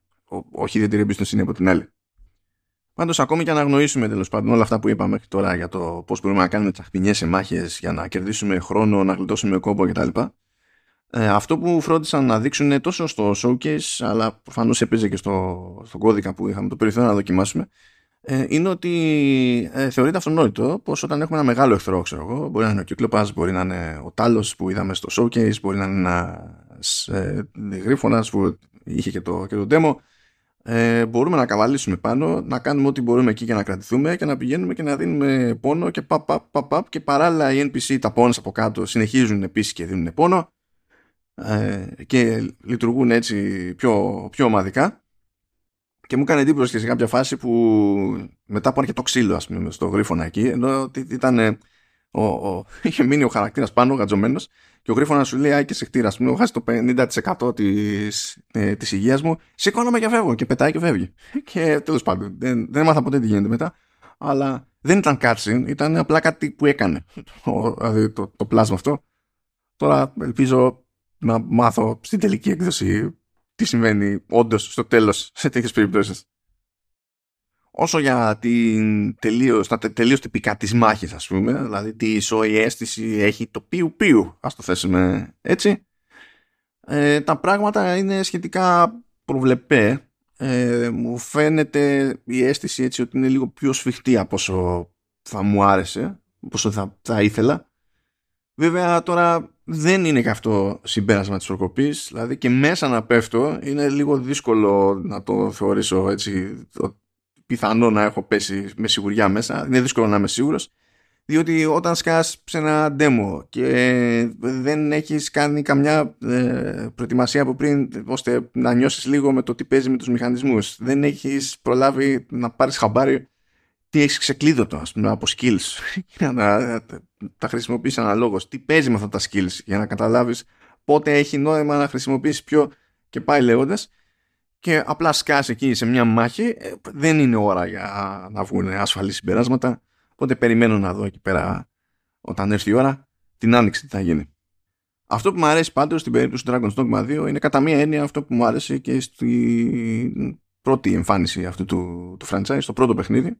όχι 0.51 0.77
ιδιαίτερη 0.77 1.01
εμπιστοσύνη 1.01 1.41
από 1.41 1.53
την 1.53 1.69
άλλη. 1.69 1.89
Πάντως, 2.93 3.19
ακόμη 3.19 3.43
και 3.43 3.51
αν 3.51 3.57
αγνοήσουμε 3.57 4.07
τέλος 4.07 4.29
πάντων 4.29 4.53
όλα 4.53 4.63
αυτά 4.63 4.79
που 4.79 4.89
είπαμε 4.89 5.09
μέχρι 5.09 5.27
τώρα 5.27 5.55
για 5.55 5.67
το 5.67 6.03
πώς 6.07 6.21
μπορούμε 6.21 6.41
να 6.41 6.47
κάνουμε 6.47 6.71
τσαχπινιές 6.71 7.17
σε 7.17 7.25
μάχες 7.25 7.79
για 7.79 7.91
να 7.91 8.07
κερδίσουμε 8.07 8.59
χρόνο, 8.59 9.03
να 9.03 9.13
γλιτώσουμε 9.13 9.57
κόμπο 9.57 9.87
κτλ. 9.87 10.09
Ε, 11.09 11.27
αυτό 11.27 11.57
που 11.57 11.81
φρόντισαν 11.81 12.25
να 12.25 12.39
δείξουν 12.39 12.81
τόσο 12.81 13.07
στο 13.07 13.33
showcase 13.37 13.79
αλλά 13.99 14.39
προφανώς 14.43 14.81
έπαιζε 14.81 15.09
και 15.09 15.17
στο, 15.17 15.81
στο 15.85 15.97
κώδικα 15.97 16.33
που 16.33 16.47
είχαμε 16.47 16.69
το 16.69 16.75
περιθώριο 16.75 17.07
να 17.09 17.15
δοκιμάσουμε 17.15 17.63
ε, 17.63 17.67
είναι 18.47 18.69
ότι 18.69 19.69
ε, 19.73 19.89
θεωρείται 19.89 20.17
αυτονόητο 20.17 20.79
πως 20.83 21.03
όταν 21.03 21.21
έχουμε 21.21 21.37
ένα 21.37 21.47
μεγάλο 21.47 21.73
εχθρό 21.73 22.01
ξέρω 22.01 22.21
εγώ, 22.21 22.47
μπορεί 22.47 22.65
να 22.65 22.71
είναι 22.71 22.81
ο 22.81 22.83
Κυκλοπάς, 22.83 23.33
μπορεί 23.33 23.51
να 23.51 23.61
είναι 23.61 24.01
ο 24.05 24.11
Τάλος 24.11 24.55
που 24.55 24.69
είδαμε 24.69 24.93
στο 24.93 25.07
showcase 25.11 25.59
μπορεί 25.61 25.77
να 25.77 25.85
είναι 25.85 25.97
ένας 25.97 27.07
ε, 27.07 27.47
γρίφωνας 27.83 28.29
που 28.29 28.57
είχε 28.83 29.11
και 29.11 29.21
το, 29.21 29.45
και 29.45 29.55
το 29.55 29.67
demo. 29.69 29.95
Ε, 30.63 31.05
μπορούμε 31.05 31.37
να 31.37 31.45
καβαλήσουμε 31.45 31.97
πάνω, 31.97 32.41
να 32.41 32.59
κάνουμε 32.59 32.87
ό,τι 32.87 33.01
μπορούμε 33.01 33.31
εκεί 33.31 33.45
για 33.45 33.55
να 33.55 33.63
κρατηθούμε 33.63 34.15
και 34.15 34.25
να 34.25 34.37
πηγαίνουμε 34.37 34.73
και 34.73 34.83
να 34.83 34.95
δίνουμε 34.95 35.57
πόνο 35.61 35.89
και 35.89 36.01
παπ, 36.01 36.25
παπ, 36.25 36.43
παπ, 36.51 36.67
παπ 36.67 36.89
και 36.89 36.99
παράλληλα 36.99 37.53
οι 37.53 37.71
NPC 37.73 37.99
τα 37.99 38.11
πόνες 38.11 38.37
από 38.37 38.51
κάτω 38.51 38.85
συνεχίζουν 38.85 39.43
επίσης 39.43 39.73
και 39.73 39.85
δίνουν 39.85 40.13
πόνο 40.13 40.53
ε, 41.35 41.87
και 42.05 42.53
λειτουργούν 42.63 43.11
έτσι 43.11 43.73
πιο, 43.75 44.27
πιο 44.31 44.45
ομαδικά 44.45 45.01
και 46.07 46.17
μου 46.17 46.23
έκανε 46.23 46.41
εντύπωση 46.41 46.71
και 46.71 46.79
σε 46.79 46.87
κάποια 46.87 47.07
φάση 47.07 47.37
που 47.37 48.29
μετά 48.45 48.73
που 48.73 48.93
το 48.93 49.01
ξύλο 49.01 49.35
ας 49.35 49.47
πούμε 49.47 49.71
στο 49.71 49.87
γρίφωνα 49.87 50.25
εκεί 50.25 50.47
ενώ 50.47 50.91
ήταν 51.09 51.57
ο, 52.11 52.23
ο, 52.23 52.65
είχε 52.81 53.03
μείνει 53.03 53.23
ο 53.23 53.27
χαρακτήρας 53.27 53.73
πάνω 53.73 53.93
γατζωμένος 53.93 54.47
και 54.87 54.93
ο 54.93 54.95
γρίφωνας 54.95 55.27
σου 55.27 55.37
λέει 55.37 55.51
«Ά, 55.51 55.63
και 55.63 55.73
σε 55.73 55.85
χτύρα, 55.85 56.07
ας 56.07 56.17
πούμε, 56.17 56.29
έχω 56.29 56.37
χάσει 56.37 56.53
το 56.53 56.63
50% 56.67 57.55
της, 57.55 58.37
ε, 58.51 58.75
της 58.75 58.91
υγείας 58.91 59.21
μου, 59.21 59.37
σηκώνομαι 59.55 59.99
και 59.99 60.09
φεύγω 60.09 60.35
και 60.35 60.45
πετάει 60.45 60.71
και 60.71 60.79
φεύγει. 60.79 61.13
Και 61.51 61.79
τέλος 61.79 62.03
πάντων, 62.03 62.35
δεν, 62.37 62.67
δεν 62.71 62.81
έμαθα 62.81 63.01
ποτέ 63.01 63.19
τι 63.19 63.27
γίνεται 63.27 63.47
μετά, 63.47 63.73
αλλά 64.17 64.67
δεν 64.81 64.97
ήταν 64.97 65.17
cutscene, 65.21 65.63
ήταν 65.67 65.97
απλά 65.97 66.19
κάτι 66.19 66.51
που 66.51 66.65
έκανε, 66.65 67.05
δηλαδή 67.77 68.11
το, 68.11 68.31
το 68.35 68.45
πλάσμα 68.45 68.75
αυτό. 68.75 69.03
Τώρα 69.75 70.13
ελπίζω 70.21 70.85
να 71.17 71.39
μάθω 71.39 71.99
στην 72.03 72.19
τελική 72.19 72.49
έκδοση 72.49 73.17
τι 73.57 73.65
συμβαίνει 73.65 74.23
όντως 74.29 74.71
στο 74.71 74.85
τέλος 74.85 75.31
σε 75.33 75.49
τέτοιες 75.49 75.71
περιπτώσεις; 75.71 76.23
Όσο 77.79 77.99
για 77.99 78.37
την 78.39 79.15
τελείως, 79.15 79.67
τα 79.67 79.77
τελείως 79.77 80.19
τυπικά 80.19 80.57
της 80.57 80.73
μάχης 80.73 81.13
ας 81.13 81.27
πούμε, 81.27 81.53
δηλαδή 81.53 81.93
τι 81.93 82.13
ισόη 82.13 82.57
αίσθηση 82.57 83.03
έχει 83.03 83.47
το 83.47 83.61
πιου 83.61 83.93
πιου, 83.97 84.37
ας 84.39 84.55
το 84.55 84.63
θέσουμε 84.63 85.33
έτσι, 85.41 85.85
ε, 86.89 87.21
τα 87.21 87.37
πράγματα 87.37 87.95
είναι 87.97 88.23
σχετικά 88.23 88.93
προβλεπέ. 89.25 90.01
Ε, 90.37 90.89
μου 90.93 91.17
φαίνεται 91.17 92.15
η 92.25 92.43
αίσθηση 92.43 92.83
έτσι 92.83 93.01
ότι 93.01 93.17
είναι 93.17 93.27
λίγο 93.27 93.47
πιο 93.47 93.73
σφιχτή 93.73 94.17
από 94.17 94.35
όσο 94.35 94.89
θα 95.21 95.41
μου 95.41 95.63
άρεσε, 95.63 96.19
όσο 96.51 96.71
θα, 96.71 96.97
θα 97.01 97.21
ήθελα. 97.21 97.69
Βέβαια 98.55 99.03
τώρα 99.03 99.56
δεν 99.69 100.05
είναι 100.05 100.21
και 100.21 100.29
αυτό 100.29 100.79
συμπέρασμα 100.83 101.37
της 101.37 101.47
προκοπής 101.47 102.07
δηλαδή 102.11 102.37
και 102.37 102.49
μέσα 102.49 102.87
να 102.87 103.03
πέφτω 103.03 103.59
είναι 103.63 103.89
λίγο 103.89 104.17
δύσκολο 104.17 105.01
να 105.03 105.23
το 105.23 105.51
θεωρήσω 105.51 106.09
έτσι 106.09 106.57
πιθανό 107.45 107.89
να 107.89 108.03
έχω 108.03 108.23
πέσει 108.23 108.69
με 108.77 108.87
σιγουριά 108.87 109.29
μέσα. 109.29 109.65
Είναι 109.67 109.81
δύσκολο 109.81 110.07
να 110.07 110.17
είμαι 110.17 110.27
σίγουρος 110.27 110.71
διότι 111.25 111.65
όταν 111.65 111.95
σκάς 111.95 112.43
σε 112.43 112.57
ένα 112.57 112.95
demo 112.99 113.45
και 113.49 114.29
δεν 114.39 114.91
έχεις 114.91 115.31
κάνει 115.31 115.61
καμιά 115.61 116.15
ε, 116.21 116.87
προετοιμασία 116.95 117.41
από 117.41 117.55
πριν 117.55 117.89
ώστε 118.05 118.49
να 118.53 118.73
νιώσεις 118.73 119.05
λίγο 119.05 119.31
με 119.31 119.41
το 119.41 119.55
τι 119.55 119.65
παίζει 119.65 119.89
με 119.89 119.97
τους 119.97 120.07
μηχανισμούς 120.07 120.77
δεν 120.79 121.03
έχεις 121.03 121.59
προλάβει 121.61 122.25
να 122.29 122.49
πάρεις 122.49 122.77
χαμπάρι 122.77 123.27
τι 123.97 124.03
έχεις 124.03 124.17
ξεκλείδωτο 124.17 124.77
ας 124.77 124.91
πούμε, 124.91 125.09
από 125.09 125.25
skills 125.37 125.79
για 126.17 126.31
να 126.31 126.81
τα 127.37 127.47
χρησιμοποιήσεις 127.47 127.97
αναλόγως. 127.97 128.47
Τι 128.47 128.59
παίζει 128.59 128.89
με 128.89 128.95
αυτά 128.95 129.09
τα 129.09 129.19
skills 129.19 129.59
για 129.65 129.77
να 129.77 129.85
καταλάβεις 129.85 130.43
πότε 130.83 131.17
έχει 131.17 131.37
νόημα 131.37 131.77
να 131.77 131.87
χρησιμοποιήσεις 131.87 132.43
πιο 132.43 132.71
και 133.09 133.21
πάει 133.21 133.41
λέγοντας. 133.41 133.89
Και 134.59 134.83
απλά 134.85 135.11
σκάσει 135.13 135.51
εκεί 135.51 135.73
σε 135.73 135.85
μια 135.85 136.05
μάχη, 136.05 136.55
ε, 136.57 136.73
δεν 136.91 137.19
είναι 137.19 137.35
ώρα 137.35 137.65
για 137.65 138.27
να 138.31 138.43
βγουν 138.43 138.67
ασφαλή 138.67 139.11
συμπεράσματα. 139.11 139.81
Οπότε 140.07 140.35
περιμένω 140.35 140.79
να 140.79 140.93
δω 140.93 141.05
εκεί 141.05 141.19
πέρα 141.19 141.69
όταν 142.21 142.51
έρθει 142.51 142.69
η 142.69 142.73
ώρα 142.73 143.07
την 143.37 143.55
άνοιξη 143.55 143.81
τι 143.81 143.87
θα 143.87 143.99
γίνει. 143.99 144.29
Αυτό 145.07 145.31
που 145.31 145.39
μου 145.39 145.45
αρέσει 145.45 145.71
πάντως 145.71 146.01
στην 146.01 146.13
περίπτωση 146.13 146.45
του 146.45 146.51
Dragon's 146.51 146.73
Dogma 146.73 147.23
2 147.23 147.27
είναι 147.27 147.39
κατά 147.39 147.59
μία 147.59 147.79
έννοια 147.79 148.03
αυτό 148.03 148.23
που 148.23 148.33
μου 148.33 148.45
άρεσε 148.45 148.77
και 148.77 148.99
στη 148.99 150.35
πρώτη 150.61 150.93
εμφάνιση 150.93 151.45
αυτού 151.45 151.65
του, 151.65 152.15
του 152.19 152.25
franchise, 152.25 152.57
στο 152.59 152.73
πρώτο 152.73 152.93
παιχνίδι 152.93 153.37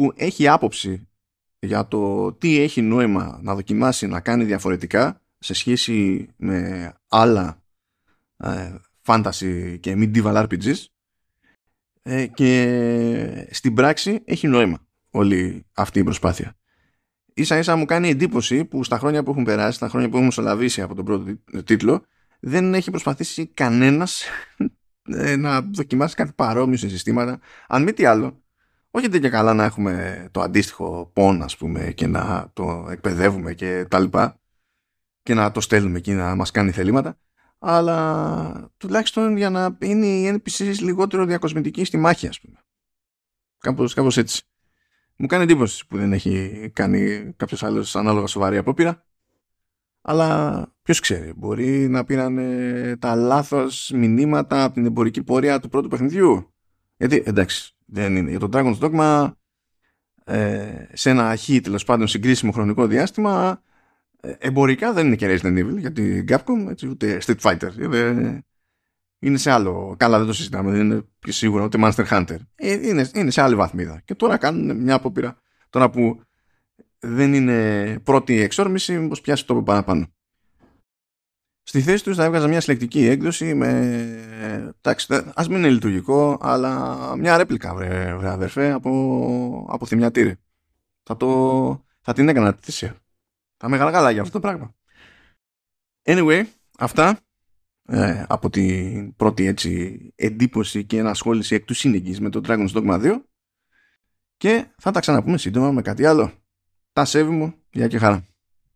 που 0.00 0.12
έχει 0.16 0.48
άποψη 0.48 1.08
για 1.58 1.88
το 1.88 2.32
τι 2.32 2.60
έχει 2.60 2.82
νόημα 2.82 3.38
να 3.42 3.54
δοκιμάσει 3.54 4.06
να 4.06 4.20
κάνει 4.20 4.44
διαφορετικά 4.44 5.20
σε 5.38 5.54
σχέση 5.54 6.28
με 6.36 6.92
άλλα 7.08 7.62
ε, 8.36 8.74
fantasy 9.06 9.76
και 9.80 9.94
medieval 9.96 10.46
RPGs 10.48 10.84
ε, 12.02 12.26
και 12.26 13.48
στην 13.50 13.74
πράξη 13.74 14.22
έχει 14.24 14.46
νόημα 14.48 14.86
όλη 15.10 15.66
αυτή 15.72 15.98
η 15.98 16.04
προσπάθεια. 16.04 16.56
ίσα 17.34 17.58
ίσα 17.58 17.76
μου 17.76 17.84
κάνει 17.84 18.08
εντύπωση 18.08 18.64
που 18.64 18.84
στα 18.84 18.98
χρόνια 18.98 19.22
που 19.22 19.30
έχουν 19.30 19.44
περάσει, 19.44 19.76
στα 19.76 19.88
χρόνια 19.88 20.08
που 20.08 20.16
έχουμε 20.16 20.30
σολαβήσει 20.30 20.82
από 20.82 20.94
τον 20.94 21.04
πρώτο 21.04 21.36
τίτλο, 21.64 22.04
δεν 22.40 22.74
έχει 22.74 22.90
προσπαθήσει 22.90 23.46
κανένας 23.46 24.24
ε, 25.02 25.36
να 25.36 25.60
δοκιμάσει 25.60 26.14
κάτι 26.14 26.32
παρόμοιο 26.32 26.76
σε 26.76 26.88
συστήματα. 26.88 27.40
Αν 27.68 27.82
μη 27.82 27.92
τι 27.92 28.04
άλλο, 28.04 28.39
όχι 28.90 29.08
δεν 29.08 29.20
και 29.20 29.28
καλά 29.28 29.54
να 29.54 29.64
έχουμε 29.64 30.28
το 30.30 30.40
αντίστοιχο 30.40 31.10
πόν, 31.12 31.42
ας 31.42 31.56
πούμε, 31.56 31.92
και 31.92 32.06
να 32.06 32.50
το 32.52 32.86
εκπαιδεύουμε 32.90 33.54
και 33.54 33.86
τα 33.90 33.98
λοιπά 33.98 34.40
και 35.22 35.34
να 35.34 35.50
το 35.50 35.60
στέλνουμε 35.60 35.98
εκεί 35.98 36.12
να 36.12 36.34
μας 36.34 36.50
κάνει 36.50 36.70
θελήματα, 36.70 37.18
αλλά 37.58 38.70
τουλάχιστον 38.76 39.36
για 39.36 39.50
να 39.50 39.76
είναι 39.80 40.06
η 40.06 40.42
NPC 40.42 40.74
λιγότερο 40.80 41.24
διακοσμητική 41.24 41.84
στη 41.84 41.96
μάχη, 41.96 42.26
ας 42.26 42.40
πούμε. 42.40 42.58
Κάπως, 43.58 43.94
κάπως 43.94 44.16
έτσι. 44.16 44.42
Μου 45.16 45.26
κάνει 45.26 45.42
εντύπωση 45.42 45.86
που 45.86 45.96
δεν 45.96 46.12
έχει 46.12 46.70
κάνει 46.72 47.32
κάποιος 47.36 47.62
άλλος 47.62 47.96
ανάλογα 47.96 48.26
σοβαρή 48.26 48.56
απόπειρα. 48.56 49.04
Αλλά 50.02 50.66
ποιος 50.82 51.00
ξέρει, 51.00 51.32
μπορεί 51.36 51.88
να 51.88 52.04
πήραν 52.04 52.38
τα 52.98 53.14
λάθος 53.14 53.90
μηνύματα 53.94 54.64
από 54.64 54.74
την 54.74 54.86
εμπορική 54.86 55.22
πορεία 55.22 55.60
του 55.60 55.68
πρώτου 55.68 55.88
παιχνιδιού. 55.88 56.54
Γιατί 56.96 57.22
εντάξει, 57.26 57.76
δεν 57.90 58.16
είναι. 58.16 58.30
Για 58.30 58.38
τον 58.38 58.50
Dragon's 58.52 58.78
Dogma, 58.78 59.32
ε, 60.24 60.84
σε 60.92 61.10
ένα 61.10 61.28
αρχή 61.28 61.60
τέλος 61.60 61.84
πάντων 61.84 62.06
συγκρίσιμο 62.06 62.52
χρονικό 62.52 62.86
διάστημα, 62.86 63.62
ε, 64.20 64.32
εμπορικά 64.38 64.92
δεν 64.92 65.06
είναι 65.06 65.16
και 65.16 65.38
Resident 65.42 65.58
Evil 65.58 65.78
για 65.78 65.92
την 65.92 66.24
Capcom, 66.28 66.70
έτσι, 66.70 66.88
ούτε 66.88 67.18
Street 67.26 67.40
Fighter. 67.40 67.92
Ε, 67.92 68.38
είναι 69.18 69.38
σε 69.38 69.50
άλλο. 69.50 69.94
Καλά, 69.98 70.18
δεν 70.18 70.26
το 70.26 70.32
συζητάμε. 70.32 70.70
Δεν 70.70 70.80
είναι 70.80 71.02
σίγουρα 71.26 71.64
ούτε 71.64 71.78
Monster 71.82 72.06
Hunter. 72.06 72.36
Ε, 72.54 72.88
είναι, 72.88 73.10
είναι 73.14 73.30
σε 73.30 73.40
άλλη 73.40 73.54
βαθμίδα. 73.54 74.02
Και 74.04 74.14
τώρα 74.14 74.36
κάνουν 74.36 74.76
μια 74.76 74.94
απόπειρα. 74.94 75.36
Τώρα 75.70 75.90
που 75.90 76.20
δεν 76.98 77.34
είναι 77.34 77.98
πρώτη 78.02 78.40
εξόρμηση, 78.40 78.98
μήπως 78.98 79.20
πιάσει 79.20 79.46
το 79.46 79.62
παραπάνω. 79.62 80.06
Στη 81.70 81.80
θέση 81.80 82.04
τους 82.04 82.16
θα 82.16 82.24
έβγαζα 82.24 82.48
μια 82.48 82.60
συλλεκτική 82.60 83.06
έκδοση 83.06 83.54
με. 83.54 83.68
Εντάξει, 84.78 85.06
ας 85.34 85.48
μην 85.48 85.58
είναι 85.58 85.70
λειτουργικό, 85.70 86.38
αλλά 86.40 87.16
μια 87.16 87.36
ρέπλικα, 87.36 87.74
βρε, 87.74 88.16
βρε 88.16 88.28
αδερφέ, 88.28 88.72
από, 88.72 89.66
από 89.70 89.86
θυμιατήρι. 89.86 90.36
Θα, 91.02 91.16
το, 91.16 91.86
θα 92.00 92.12
την 92.12 92.28
έκανα 92.28 92.54
τη 92.54 92.62
θυσία. 92.62 92.96
Θα 93.56 93.68
με 93.68 93.78
καλά 93.78 94.10
για 94.10 94.20
αυτό 94.20 94.32
το 94.32 94.40
πράγμα. 94.40 94.74
Anyway, 96.02 96.42
αυτά 96.78 97.18
ε, 97.88 98.24
από 98.28 98.50
την 98.50 99.16
πρώτη 99.16 99.46
έτσι 99.46 99.98
εντύπωση 100.16 100.84
και 100.84 100.98
ενασχόληση 100.98 101.54
εκ 101.54 101.64
του 101.64 101.74
σύνεγγυς 101.74 102.20
με 102.20 102.30
το 102.30 102.40
Dragon's 102.46 102.72
Dogma 102.72 103.02
2 103.02 103.22
και 104.36 104.66
θα 104.76 104.90
τα 104.90 105.00
ξαναπούμε 105.00 105.38
σύντομα 105.38 105.72
με 105.72 105.82
κάτι 105.82 106.06
άλλο. 106.06 106.32
Τα 106.92 107.04
σέβη 107.04 107.30
μου, 107.30 107.54
γεια 107.70 107.88
και 107.88 107.98
χαρά. 107.98 108.29